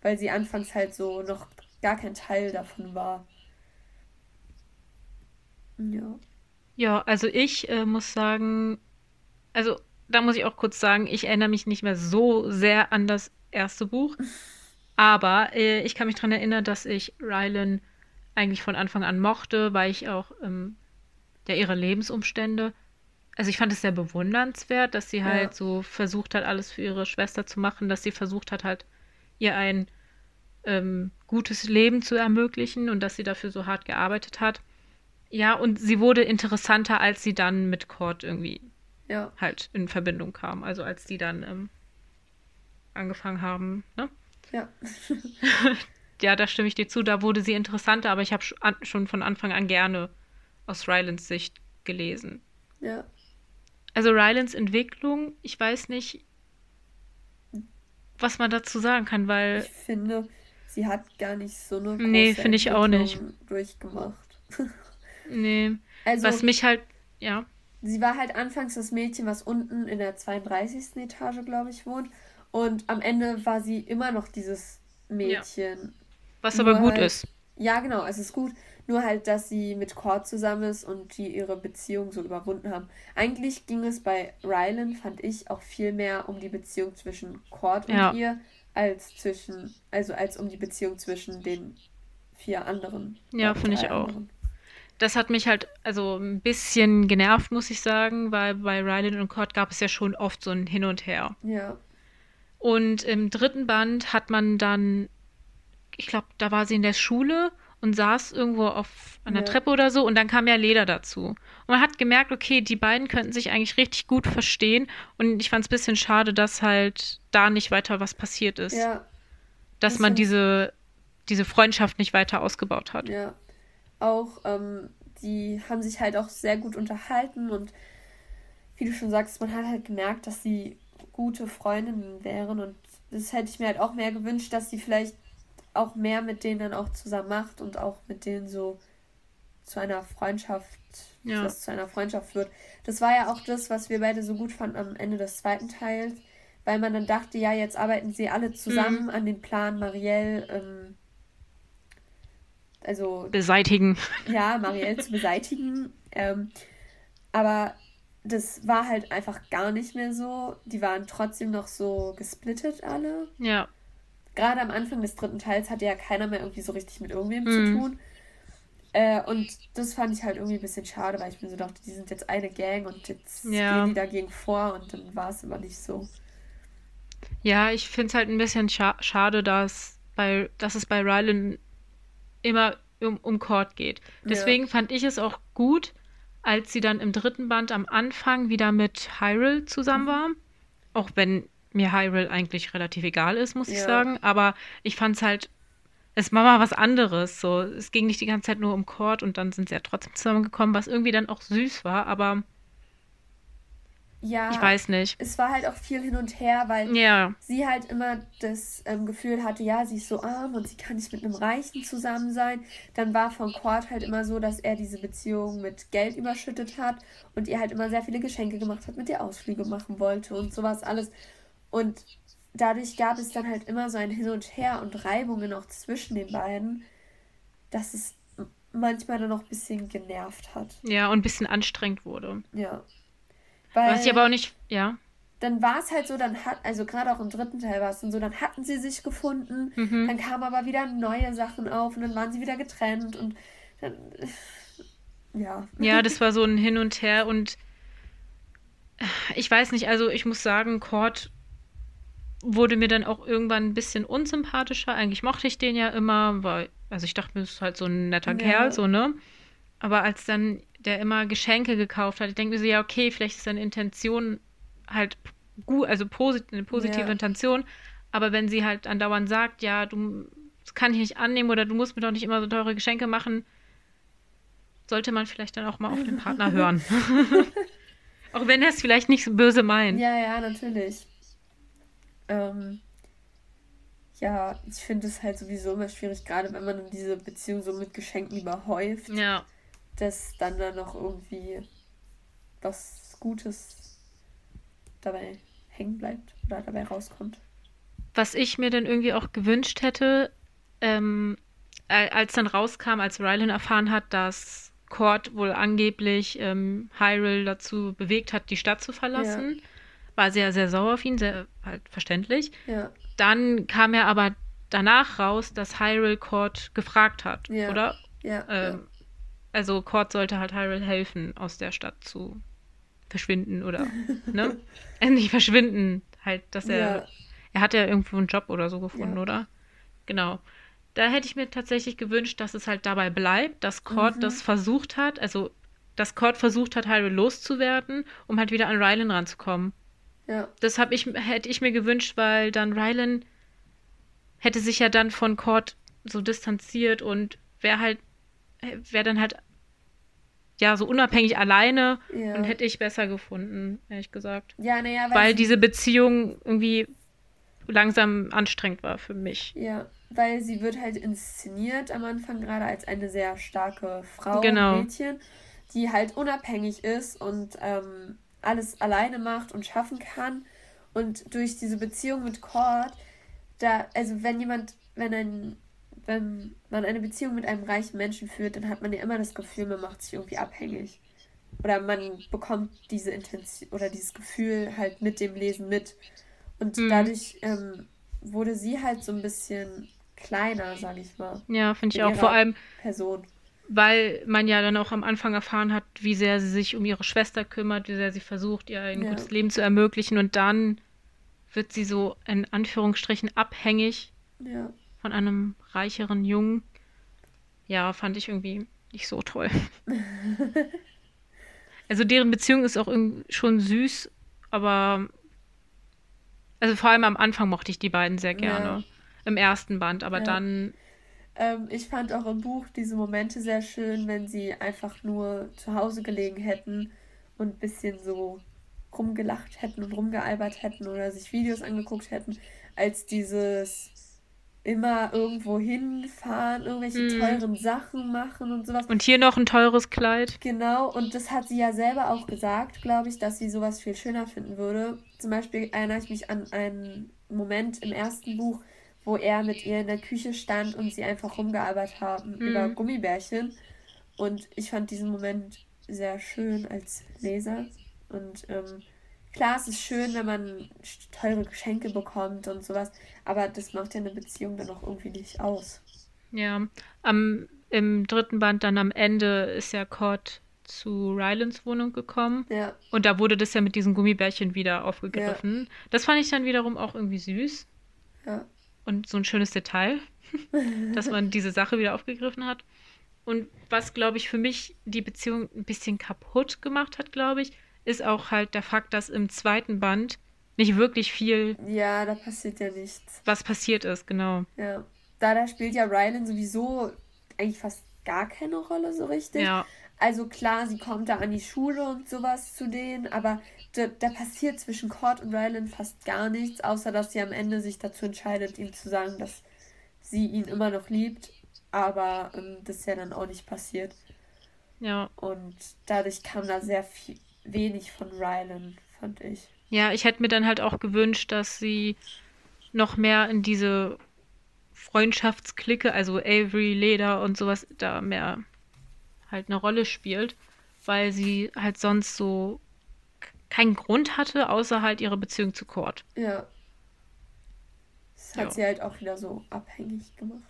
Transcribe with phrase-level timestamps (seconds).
[0.01, 1.47] Weil sie anfangs halt so noch
[1.81, 3.25] gar kein Teil davon war.
[5.77, 6.19] Ja.
[6.75, 8.79] Ja, also ich äh, muss sagen,
[9.53, 13.07] also da muss ich auch kurz sagen, ich erinnere mich nicht mehr so sehr an
[13.07, 14.17] das erste Buch.
[14.95, 17.81] Aber äh, ich kann mich daran erinnern, dass ich Rylan
[18.35, 20.75] eigentlich von Anfang an mochte, weil ich auch ähm,
[21.47, 22.73] ja, ihre Lebensumstände
[23.35, 25.53] also ich fand es sehr bewundernswert, dass sie halt ja.
[25.53, 28.85] so versucht hat, alles für ihre Schwester zu machen, dass sie versucht hat, halt
[29.39, 29.87] ihr ein
[30.65, 34.61] ähm, gutes Leben zu ermöglichen und dass sie dafür so hart gearbeitet hat.
[35.29, 38.61] Ja, und sie wurde interessanter, als sie dann mit Cord irgendwie
[39.09, 39.31] ja.
[39.41, 40.63] halt in Verbindung kam.
[40.63, 41.69] Also als die dann ähm,
[42.93, 44.09] angefangen haben, ne?
[44.53, 44.69] Ja.
[46.21, 47.03] ja, da stimme ich dir zu.
[47.03, 48.43] Da wurde sie interessanter, aber ich habe
[48.83, 50.09] schon von Anfang an gerne
[50.67, 52.41] aus Rylands Sicht gelesen.
[52.79, 53.03] Ja.
[53.93, 56.23] Also Rylands Entwicklung, ich weiß nicht,
[58.19, 59.63] was man dazu sagen kann, weil.
[59.63, 60.27] Ich finde,
[60.67, 63.19] sie hat gar nicht so eine große Nee, finde ich auch nicht.
[63.47, 64.39] durchgemacht.
[65.29, 65.75] nee.
[66.05, 66.81] Also, was mich halt,
[67.19, 67.45] ja.
[67.81, 70.95] Sie war halt anfangs das Mädchen, was unten in der 32.
[70.95, 72.09] Etage, glaube ich, wohnt.
[72.53, 75.79] Und am Ende war sie immer noch dieses Mädchen.
[75.79, 75.89] Ja.
[76.43, 77.27] Was aber gut halt, ist.
[77.57, 78.51] Ja, genau, es ist gut.
[78.85, 82.89] Nur halt, dass sie mit Cord zusammen ist und die ihre Beziehung so überwunden haben.
[83.15, 87.87] Eigentlich ging es bei Rylan, fand ich, auch viel mehr um die Beziehung zwischen Cord
[87.87, 88.13] und ja.
[88.13, 88.39] ihr,
[88.75, 91.75] als zwischen, also als um die Beziehung zwischen den
[92.35, 93.17] vier anderen.
[93.31, 94.11] Ja, finde ich auch.
[94.99, 99.27] Das hat mich halt also ein bisschen genervt, muss ich sagen, weil bei Rylan und
[99.27, 101.35] Cord gab es ja schon oft so ein Hin und Her.
[101.41, 101.77] Ja.
[102.63, 105.09] Und im dritten Band hat man dann,
[105.97, 109.45] ich glaube, da war sie in der Schule und saß irgendwo auf einer ja.
[109.45, 111.25] Treppe oder so und dann kam ja Leder dazu.
[111.25, 115.49] Und man hat gemerkt, okay, die beiden könnten sich eigentlich richtig gut verstehen und ich
[115.49, 118.77] fand es ein bisschen schade, dass halt da nicht weiter was passiert ist.
[118.77, 119.05] Ja.
[119.81, 120.71] Dass das man diese,
[121.27, 123.09] diese Freundschaft nicht weiter ausgebaut hat.
[123.09, 123.33] Ja.
[123.99, 124.89] Auch, ähm,
[125.21, 127.73] die haben sich halt auch sehr gut unterhalten und
[128.77, 130.77] wie du schon sagst, man hat halt gemerkt, dass sie
[131.13, 132.75] gute Freundinnen wären und
[133.11, 135.15] das hätte ich mir halt auch mehr gewünscht, dass sie vielleicht
[135.73, 138.79] auch mehr mit denen dann auch zusammen macht und auch mit denen so
[139.63, 140.67] zu einer Freundschaft,
[141.23, 141.43] ja.
[141.43, 142.49] dass zu einer Freundschaft wird.
[142.83, 145.69] Das war ja auch das, was wir beide so gut fanden am Ende des zweiten
[145.69, 146.13] Teils,
[146.65, 149.09] weil man dann dachte, ja, jetzt arbeiten sie alle zusammen mhm.
[149.09, 150.95] an den Plan, Marielle, ähm,
[152.81, 153.97] also beseitigen.
[154.27, 155.93] Ja, Marielle zu beseitigen.
[156.11, 156.51] Ähm,
[157.31, 157.75] aber
[158.23, 160.55] das war halt einfach gar nicht mehr so.
[160.65, 163.27] Die waren trotzdem noch so gesplittet alle.
[163.37, 163.67] Ja
[164.35, 167.43] gerade am Anfang des dritten Teils hatte ja keiner mehr irgendwie so richtig mit irgendwem
[167.43, 167.49] mhm.
[167.49, 167.99] zu tun.
[168.93, 171.81] Äh, und das fand ich halt irgendwie ein bisschen schade, weil ich mir so dachte,
[171.85, 173.79] die sind jetzt eine Gang und jetzt ja.
[173.79, 176.07] gehen die dagegen vor und dann war es immer nicht so.
[177.41, 181.57] Ja, ich finde es halt ein bisschen scha schade, dass, bei, dass es bei Rylan
[182.43, 183.99] immer um, um Cord geht.
[184.23, 184.69] Deswegen ja.
[184.69, 185.93] fand ich es auch gut,
[186.43, 190.07] als sie dann im dritten Band am Anfang wieder mit Hyrule zusammen mhm.
[190.07, 190.29] war.
[190.93, 193.73] Auch wenn mir Hyrule eigentlich relativ egal ist, muss ja.
[193.73, 194.19] ich sagen.
[194.21, 195.49] Aber ich fand es halt
[196.15, 197.41] es war mal was anderes.
[197.41, 199.81] So, es ging nicht die ganze Zeit nur um Cord und dann sind sie ja
[199.81, 202.43] trotzdem zusammengekommen, was irgendwie dann auch süß war, aber
[204.25, 205.15] ja, ich weiß nicht.
[205.19, 209.05] es war halt auch viel hin und her, weil Ja, sie halt immer das ähm,
[209.05, 212.31] Gefühl hatte, ja, sie ist so arm und sie kann nicht mit einem Reichen zusammen
[212.33, 212.63] sein.
[212.93, 216.95] Dann war von Cord halt immer so, dass er diese Beziehung mit Geld überschüttet hat
[217.35, 220.53] und ihr halt immer sehr viele Geschenke gemacht hat, mit ihr Ausflüge machen wollte und
[220.53, 221.11] sowas alles.
[221.69, 222.05] Und
[222.53, 226.15] dadurch gab es dann halt immer so ein Hin und Her und Reibungen auch zwischen
[226.15, 226.83] den beiden,
[227.71, 228.15] dass es
[228.71, 230.75] manchmal dann auch ein bisschen genervt hat.
[230.83, 232.41] ja, und ein bisschen anstrengend wurde.
[232.53, 232.83] Ja.
[233.85, 234.97] Was ich Weil aber auch nicht, ja.
[235.39, 237.99] dann war es halt so, dann hat, also gerade auch im dritten Teil war es
[237.99, 240.07] dann so, dann hatten sie sich gefunden, Mhm.
[240.07, 243.35] dann kamen aber wieder neue Sachen auf und dann waren sie wieder getrennt und
[243.81, 243.95] dann,
[245.33, 245.67] ja.
[245.79, 247.57] Ja, das war so ein Hin und Her und
[249.35, 251.31] ich weiß nicht, also ich muss sagen, Cord
[252.43, 254.93] wurde mir dann auch irgendwann ein bisschen unsympathischer.
[254.93, 258.09] Eigentlich mochte ich den ja immer, weil, also ich dachte mir, ist halt so ein
[258.09, 258.37] netter Ja.
[258.37, 259.13] Kerl, so, ne?
[259.79, 263.37] Aber als dann der immer Geschenke gekauft hat, ich denke mir so, ja, okay, vielleicht
[263.37, 264.39] ist seine Intention
[264.87, 265.17] halt
[265.65, 267.11] gut, also posit eine positive Ja.
[267.11, 267.63] Intention,
[268.11, 270.25] aber wenn sie halt andauernd sagt, ja, du,
[270.63, 273.07] das kann ich nicht annehmen oder du musst mir doch nicht immer so teure Geschenke
[273.07, 273.45] machen,
[274.89, 276.81] sollte man vielleicht dann auch mal auf den Partner hören.
[278.33, 279.99] auch wenn er es vielleicht nicht so böse meint.
[279.99, 281.07] Ja, ja, natürlich.
[282.27, 282.79] Ähm,
[284.19, 287.93] ja, ich finde es halt sowieso immer schwierig, gerade wenn man diese Beziehung so mit
[287.93, 289.45] Geschenken überhäuft, Ja.
[289.97, 291.61] Dass dann da noch irgendwie
[292.61, 293.77] was Gutes
[295.01, 295.37] dabei
[295.69, 297.37] hängen bleibt oder dabei rauskommt.
[298.15, 300.31] Was ich mir dann irgendwie auch gewünscht hätte,
[300.81, 301.37] ähm,
[301.87, 308.31] als dann rauskam, als Rylan erfahren hat, dass Cord wohl angeblich ähm, Hyrule dazu bewegt
[308.33, 309.61] hat, die Stadt zu verlassen,
[310.15, 312.51] war sehr, sehr sauer auf ihn, sehr halt verständlich.
[312.67, 314.35] Ja, Dann kam ja aber
[314.69, 317.69] danach raus, dass Hyrule Cord gefragt hat, Ja.
[317.71, 317.99] oder?
[318.21, 318.87] ja, Ähm,
[319.53, 322.41] also Cord sollte halt Hyrule helfen, aus der Stadt zu
[323.09, 323.87] verschwinden oder,
[324.33, 324.57] ne?
[324.99, 327.07] Äh, nicht verschwinden, halt, dass er Ja,
[327.53, 329.21] er hat ja irgendwo einen Job oder so gefunden, Ja.
[329.23, 329.47] oder?
[330.05, 330.39] Genau.
[330.95, 334.21] Da hätte ich mir tatsächlich gewünscht, dass es halt dabei bleibt, dass Cord Mhm.
[334.21, 335.51] das versucht hat, also
[335.95, 339.73] dass Cord versucht hat, Hyrule loszuwerden, um halt wieder an Rylan ranzukommen.
[340.27, 343.25] ja, Das hab ich, hätte ich mir gewünscht, weil dann Rylan
[344.37, 347.99] hätte sich ja dann von Cord so distanziert und wäre halt,
[348.91, 349.35] wäre dann halt
[350.59, 352.35] ja so unabhängig alleine ja.
[352.35, 354.55] und hätte ich besser gefunden, ehrlich gesagt.
[354.57, 356.87] Ja, naja, weil, Weil diese Beziehung irgendwie
[357.67, 359.53] langsam anstrengend war für mich.
[359.55, 364.81] ja, weil sie wird halt inszeniert am Anfang gerade als eine sehr starke Frau, Genau.
[364.81, 365.19] Mädchen,
[365.73, 370.45] die halt unabhängig ist und ähm, alles alleine macht und schaffen kann.
[370.93, 372.91] Und durch diese Beziehung mit Cord,
[373.57, 375.57] da, also wenn jemand, wenn ein,
[376.05, 379.33] wenn man eine Beziehung mit einem reichen Menschen führt, dann hat man ja immer das
[379.33, 380.99] Gefühl, man macht sich irgendwie abhängig.
[381.63, 385.95] Oder man bekommt diese Intention oder dieses Gefühl halt mit dem Lesen mit.
[386.59, 386.89] Und Mhm.
[386.89, 387.87] dadurch ähm,
[388.21, 392.15] wurde sie halt so ein bisschen kleiner, sag ich mal, Ja, finde ich auch.
[392.15, 393.25] Vor allem, Person.
[393.69, 397.03] weil man ja dann auch am Anfang erfahren hat, wie sehr sie sich um ihre
[397.03, 399.09] Schwester kümmert, wie sehr sie versucht, ihr ein Ja.
[399.09, 400.17] gutes Leben zu ermöglichen.
[400.17, 400.79] Und dann
[401.53, 404.71] wird sie so in Anführungsstrichen abhängig Ja.
[405.03, 406.63] Von einem reicheren Jungen.
[407.67, 409.49] Ja, fand ich irgendwie nicht so toll.
[411.89, 412.87] also deren Beziehung ist auch
[413.29, 414.09] schon süß,
[414.49, 415.09] aber
[416.61, 418.67] also vor allem am Anfang mochte ich die beiden sehr gerne.
[418.67, 418.83] Ja.
[419.25, 420.23] Im ersten Band, aber Ja.
[420.23, 420.73] dann,
[421.35, 425.73] Ähm, ich fand auch im Buch diese Momente sehr schön, wenn sie einfach nur zu
[425.73, 426.91] Hause gelegen hätten
[427.37, 428.39] und ein bisschen so
[428.97, 432.37] rumgelacht hätten und rumgealbert hätten oder sich Videos angeguckt hätten,
[432.75, 433.91] als dieses
[434.63, 437.19] immer irgendwo hinfahren, irgendwelche Mhm.
[437.19, 438.85] teuren Sachen machen und sowas.
[438.87, 440.39] und hier noch ein teures Kleid.
[440.39, 443.95] Genau, und das hat sie ja selber auch gesagt, glaube ich, dass sie sowas viel
[443.95, 444.99] schöner finden würde.
[445.19, 448.61] Zum Beispiel erinnere ich mich an einen Moment im ersten Buch,
[449.03, 452.41] wo er mit ihr in der Küche stand und sie einfach rumgearbeitet haben Mhm.
[452.47, 453.51] über Gummibärchen.
[454.17, 457.65] Und ich fand diesen Moment sehr schön als Leser.
[458.07, 458.81] Und ähm,
[459.33, 460.69] klar, es ist schön, wenn man
[461.11, 462.91] teure Geschenke bekommt und sowas,
[463.25, 465.81] aber das macht ja eine Beziehung dann auch irgendwie nicht aus.
[466.31, 466.67] Ja,
[467.01, 472.45] am, im dritten Band dann am Ende ist ja Cord zu Rylans Wohnung gekommen.
[472.49, 475.67] Ja, Und da wurde das ja mit diesen Gummibärchen wieder aufgegriffen.
[475.89, 477.67] Das fand ich dann wiederum auch irgendwie süß
[478.25, 478.45] ja,
[478.85, 479.99] und so ein schönes Detail,
[480.93, 482.63] dass man diese Sache wieder aufgegriffen hat.
[483.25, 487.51] Und was, glaube ich, für mich die Beziehung ein bisschen kaputt gemacht hat, glaube ich,
[487.85, 490.19] ist auch halt der Fakt, dass im zweiten Band
[490.57, 493.21] nicht wirklich viel ja, da passiert ja nichts.
[493.25, 494.45] was passiert ist, genau.
[494.55, 494.83] Ja,
[495.19, 496.91] da, da spielt ja Rylan sowieso
[497.37, 499.41] eigentlich fast gar keine Rolle so richtig.
[499.43, 499.65] Ja.
[499.99, 503.41] Also klar, sie kommt da an die Schule und sowas zu denen, aber
[503.73, 507.61] da, da passiert zwischen Cord und Rylan fast gar nichts, außer dass sie am Ende
[507.61, 509.43] sich dazu entscheidet, ihm zu sagen, dass
[510.01, 511.31] sie ihn immer noch liebt,
[511.71, 513.95] aber ähm, das ist ja dann auch nicht passiert.
[514.79, 515.09] Ja.
[515.15, 515.55] Und
[515.85, 519.47] dadurch kam da sehr viel, wenig von Rylan, fand ich.
[519.69, 521.95] Ja, ich hätte mir dann halt auch gewünscht, dass sie
[522.71, 523.97] noch mehr in diese
[524.73, 528.39] Freundschaftsklicke, also Avery, Leder und sowas, da mehr
[529.31, 530.35] halt eine Rolle spielt,
[530.85, 532.59] weil sie halt sonst so
[533.49, 536.03] keinen Grund hatte, außer halt ihre Beziehung zu Cord.
[536.15, 536.47] Ja.
[538.15, 538.51] Das hat ja.
[538.51, 540.41] sie halt auch wieder so abhängig gemacht.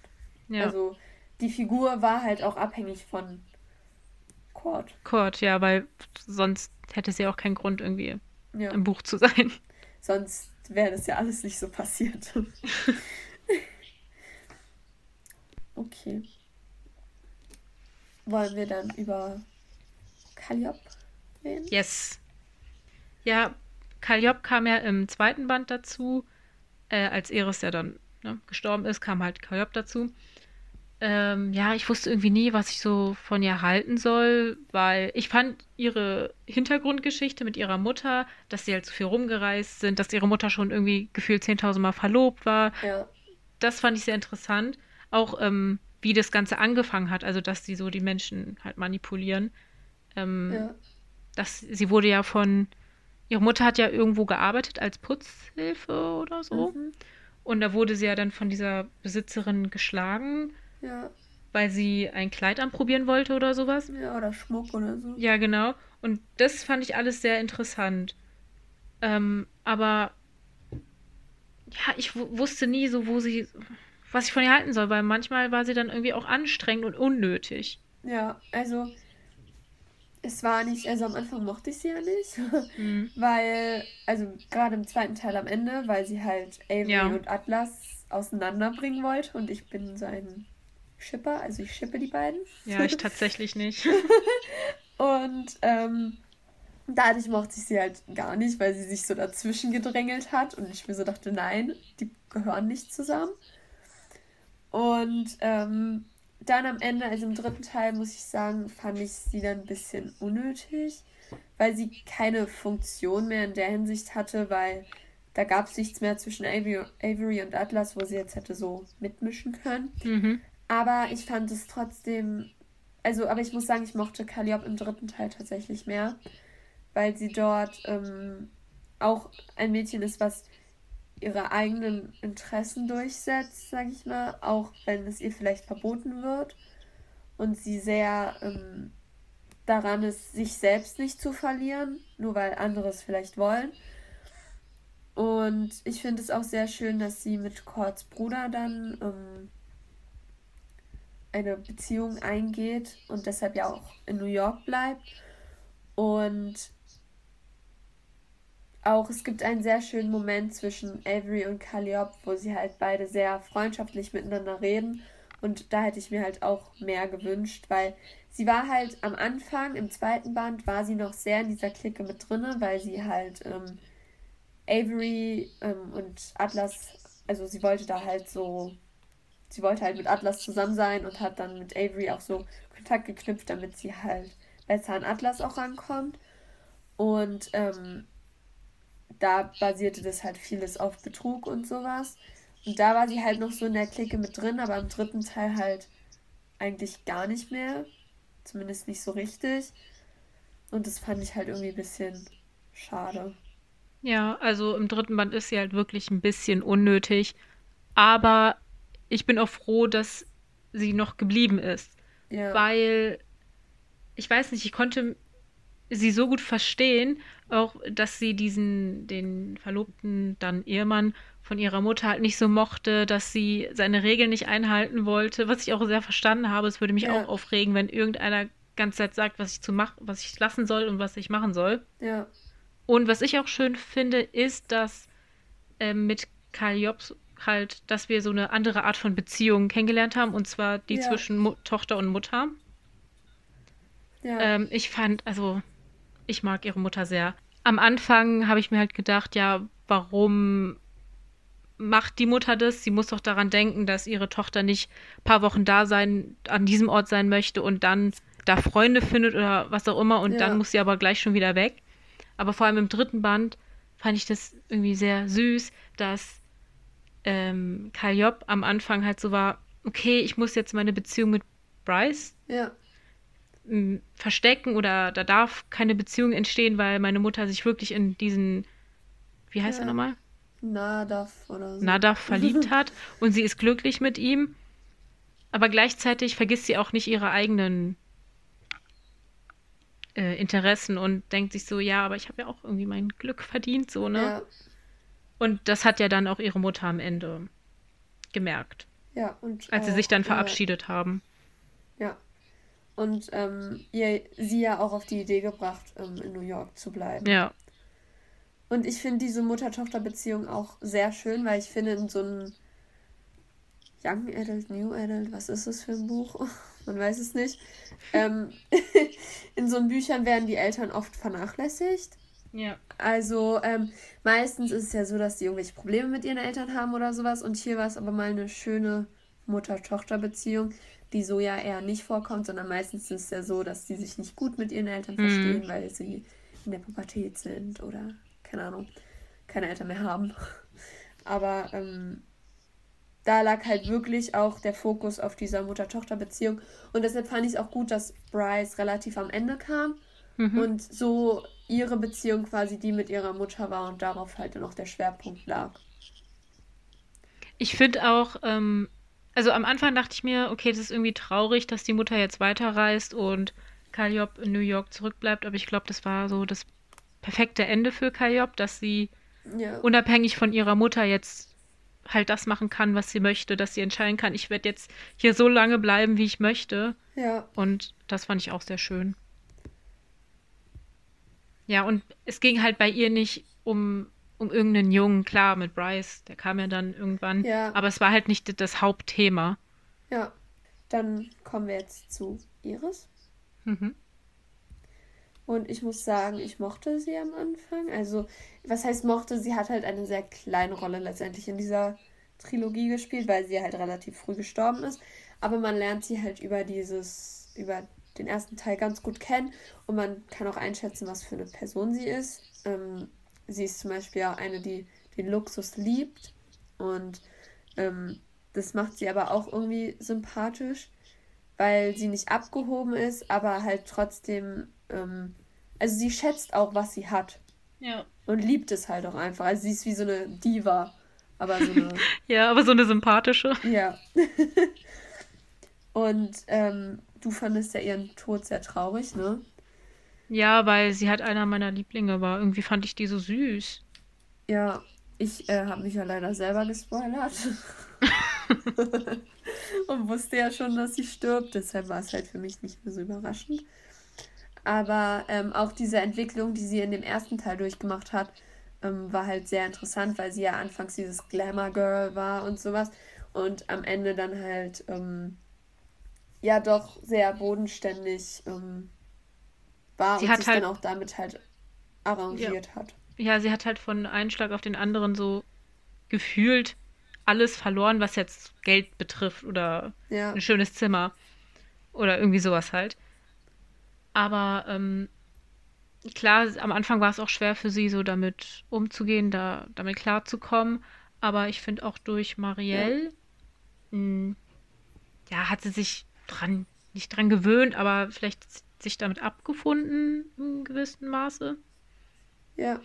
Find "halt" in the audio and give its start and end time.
2.22-2.44, 29.24-29.42, 38.72-38.86, 48.64-48.78, 86.24-86.60, 97.80-98.02, 162.56-162.78, 166.22-166.42, 168.68-168.98, 173.04-173.46, 178.04-178.30, 179.84-179.98, 183.94-184.32, 190.24-190.38, 193.24-193.40, 195.56-195.88, 201.36-201.50, 205.60-205.74, 222.08-222.22, 237.46-237.90, 248.80-248.94, 269.06-269.20, 343.66-343.88, 354.38-354.56, 372.08-372.30, 382.62-382.78, 388.12-388.28, 399.70-399.84, 403.60-403.76, 406.22-406.40, 423.64-423.86, 428.88-429.06, 441.10-441.22, 452.14-452.28, 459.26-459.48, 464.40-464.86, 470.48-470.64, 471.18-471.40, 473.66-473.80, 482.74-482.98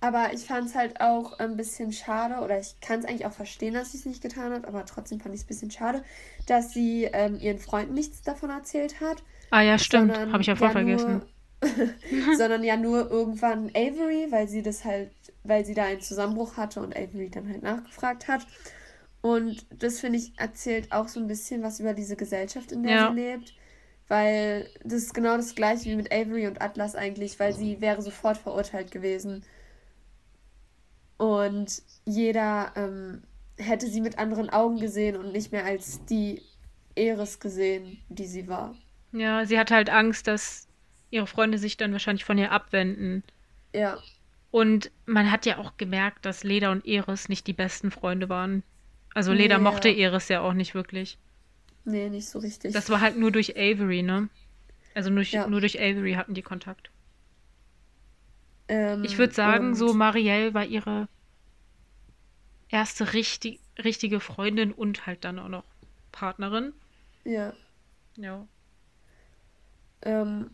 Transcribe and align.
Aber 0.00 0.34
ich 0.34 0.44
fand 0.44 0.68
es 0.68 0.74
halt 0.74 1.00
auch 1.00 1.38
ein 1.38 1.56
bisschen 1.56 1.90
schade, 1.92 2.44
oder 2.44 2.60
ich 2.60 2.78
kann 2.80 2.98
es 3.00 3.06
eigentlich 3.06 3.24
auch 3.24 3.32
verstehen, 3.32 3.72
dass 3.72 3.92
sie 3.92 3.98
es 3.98 4.04
nicht 4.04 4.22
getan 4.22 4.52
hat, 4.52 4.66
aber 4.66 4.84
trotzdem 4.84 5.18
fand 5.18 5.34
ich 5.34 5.40
es 5.40 5.46
ein 5.46 5.48
bisschen 5.48 5.70
schade, 5.70 6.04
dass 6.46 6.74
sie 6.74 7.04
ähm, 7.04 7.38
ihren 7.40 7.58
Freunden 7.58 7.94
nichts 7.94 8.20
davon 8.20 8.50
erzählt 8.50 9.00
hat. 9.00 9.22
Ah 9.50 9.62
ja, 9.62 9.78
stimmt. 9.78 10.14
Habe 10.14 10.42
ich 10.42 10.46
ja 10.46 10.56
voll 10.56 10.68
ja 10.68 10.72
vergessen. 10.72 11.22
Nur, 11.62 12.36
sondern 12.36 12.64
ja 12.64 12.76
nur 12.76 13.10
irgendwann 13.10 13.70
Avery, 13.70 14.26
weil 14.30 14.46
sie 14.46 14.62
das 14.62 14.84
halt, 14.84 15.10
weil 15.42 15.64
sie 15.64 15.72
da 15.72 15.84
einen 15.84 16.02
Zusammenbruch 16.02 16.58
hatte 16.58 16.80
und 16.80 16.94
Avery 16.94 17.30
dann 17.30 17.48
halt 17.48 17.62
nachgefragt 17.62 18.28
hat. 18.28 18.46
Und 19.24 19.64
das, 19.70 20.00
finde 20.00 20.18
ich, 20.18 20.38
erzählt 20.38 20.92
auch 20.92 21.08
so 21.08 21.18
ein 21.18 21.26
bisschen 21.26 21.62
was 21.62 21.80
über 21.80 21.94
diese 21.94 22.14
Gesellschaft, 22.14 22.72
in 22.72 22.82
der 22.82 22.94
ja. 22.94 23.08
sie 23.08 23.14
lebt. 23.18 23.54
Weil 24.06 24.68
das 24.84 25.04
ist 25.04 25.14
genau 25.14 25.38
das 25.38 25.54
gleiche 25.54 25.88
wie 25.88 25.96
mit 25.96 26.12
Avery 26.12 26.46
und 26.46 26.60
Atlas 26.60 26.94
eigentlich, 26.94 27.40
weil 27.40 27.54
sie 27.54 27.80
wäre 27.80 28.02
sofort 28.02 28.36
verurteilt 28.36 28.90
gewesen. 28.90 29.42
Und 31.16 31.80
jeder 32.04 32.72
ähm, 32.76 33.22
hätte 33.56 33.86
sie 33.86 34.02
mit 34.02 34.18
anderen 34.18 34.50
Augen 34.50 34.78
gesehen 34.78 35.16
und 35.16 35.32
nicht 35.32 35.52
mehr 35.52 35.64
als 35.64 36.04
die 36.04 36.42
Eris 36.94 37.40
gesehen, 37.40 37.96
die 38.10 38.26
sie 38.26 38.46
war. 38.46 38.76
Ja, 39.12 39.46
sie 39.46 39.58
hatte 39.58 39.74
halt 39.74 39.88
Angst, 39.88 40.26
dass 40.26 40.68
ihre 41.08 41.26
Freunde 41.26 41.56
sich 41.56 41.78
dann 41.78 41.92
wahrscheinlich 41.92 42.26
von 42.26 42.36
ihr 42.36 42.52
abwenden. 42.52 43.22
Ja. 43.74 43.96
Und 44.50 44.90
man 45.06 45.30
hat 45.30 45.46
ja 45.46 45.56
auch 45.56 45.78
gemerkt, 45.78 46.26
dass 46.26 46.44
Leda 46.44 46.70
und 46.70 46.86
Eris 46.86 47.30
nicht 47.30 47.46
die 47.46 47.54
besten 47.54 47.90
Freunde 47.90 48.28
waren. 48.28 48.62
Also 49.14 49.32
Leda 49.32 49.56
Nee, 49.56 49.64
mochte 49.64 49.88
ja. 49.88 49.94
Eris 50.10 50.28
ja 50.28 50.40
auch 50.42 50.52
nicht 50.52 50.74
wirklich. 50.74 51.18
Nee, 51.84 52.08
nicht 52.10 52.28
so 52.28 52.38
richtig. 52.40 52.72
Das 52.72 52.90
war 52.90 53.00
halt 53.00 53.16
nur 53.18 53.30
durch 53.32 53.56
Avery, 53.56 54.02
ne? 54.02 54.28
Also 54.94 55.10
nur, 55.10 55.24
Ja. 55.24 55.46
nur 55.46 55.60
durch 55.60 55.78
Avery 55.80 56.14
hatten 56.14 56.34
die 56.34 56.42
Kontakt. 56.42 56.90
Ähm, 58.68 59.04
Ich 59.04 59.18
würde 59.18 59.32
sagen, 59.34 59.74
so 59.76 59.94
Marielle 59.94 60.52
war 60.54 60.64
ihre 60.64 61.08
erste 62.68 63.12
richtig, 63.14 63.60
richtige 63.82 64.20
Freundin 64.20 64.70
und 64.72 65.06
halt 65.06 65.24
dann 65.24 65.38
auch 65.38 65.48
noch 65.48 65.64
Partnerin. 66.12 66.74
Ja. 67.24 67.54
Ja. 68.16 68.46
Ähm, 70.02 70.50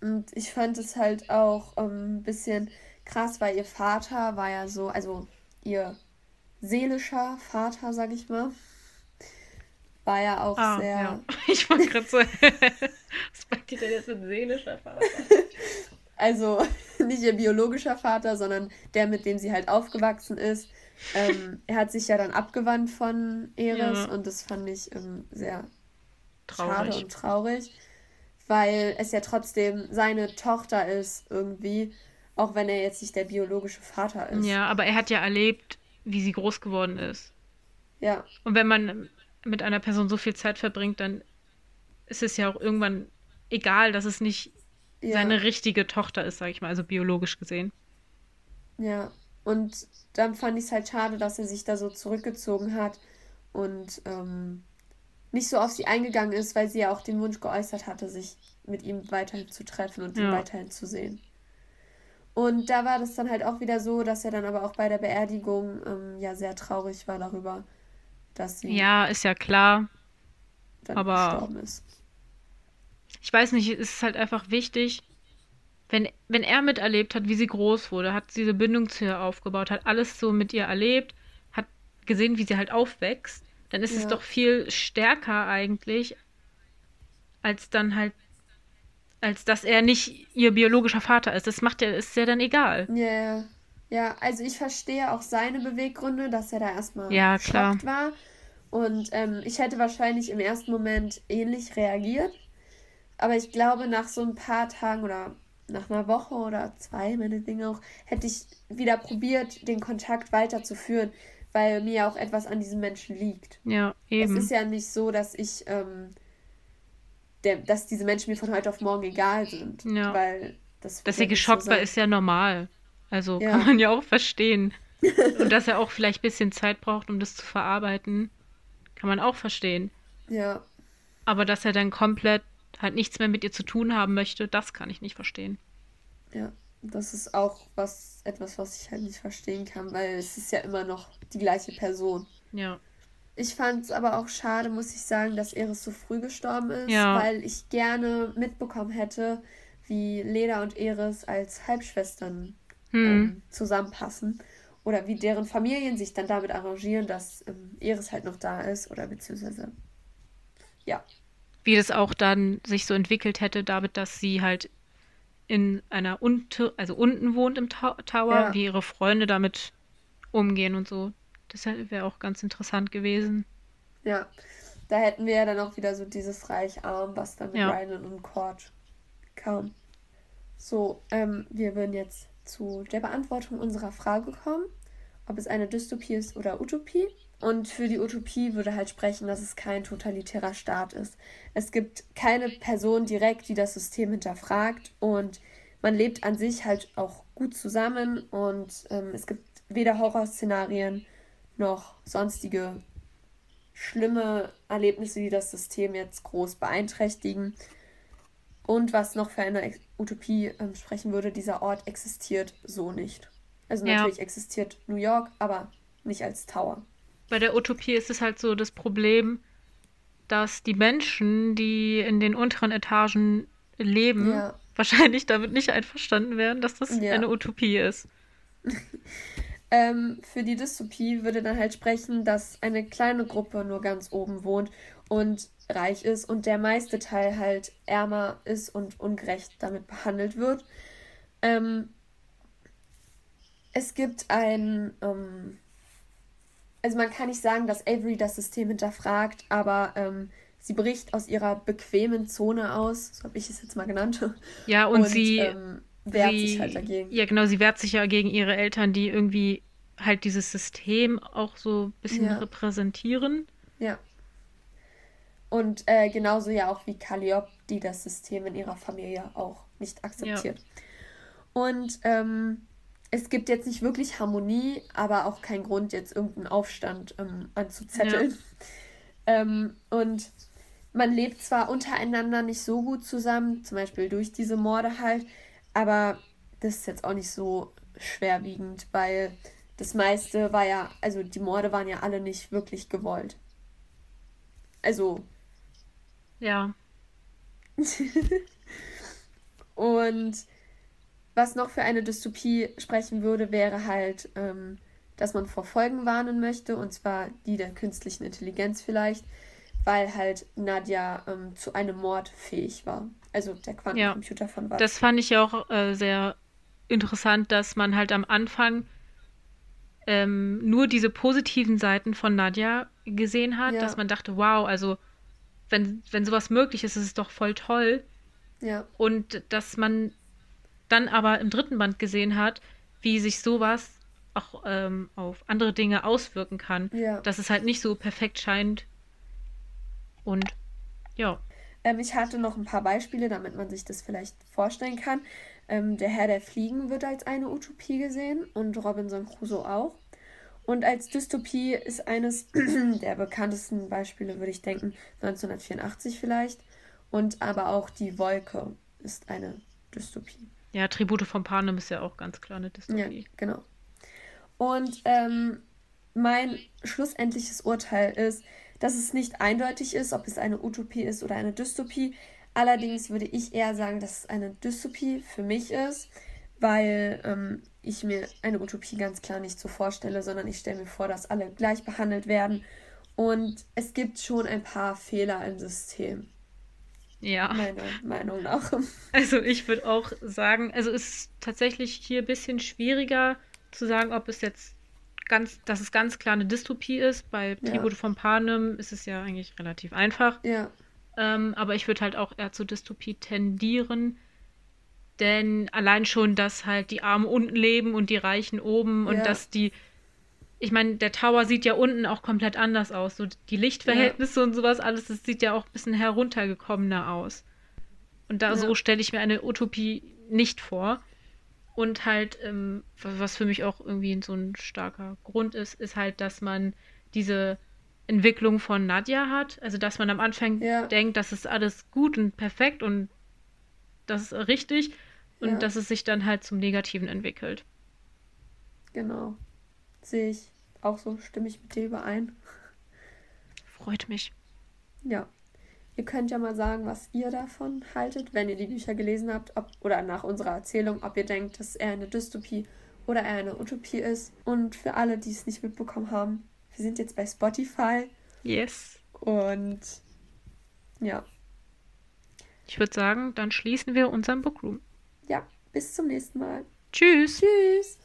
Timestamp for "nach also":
388.42-389.40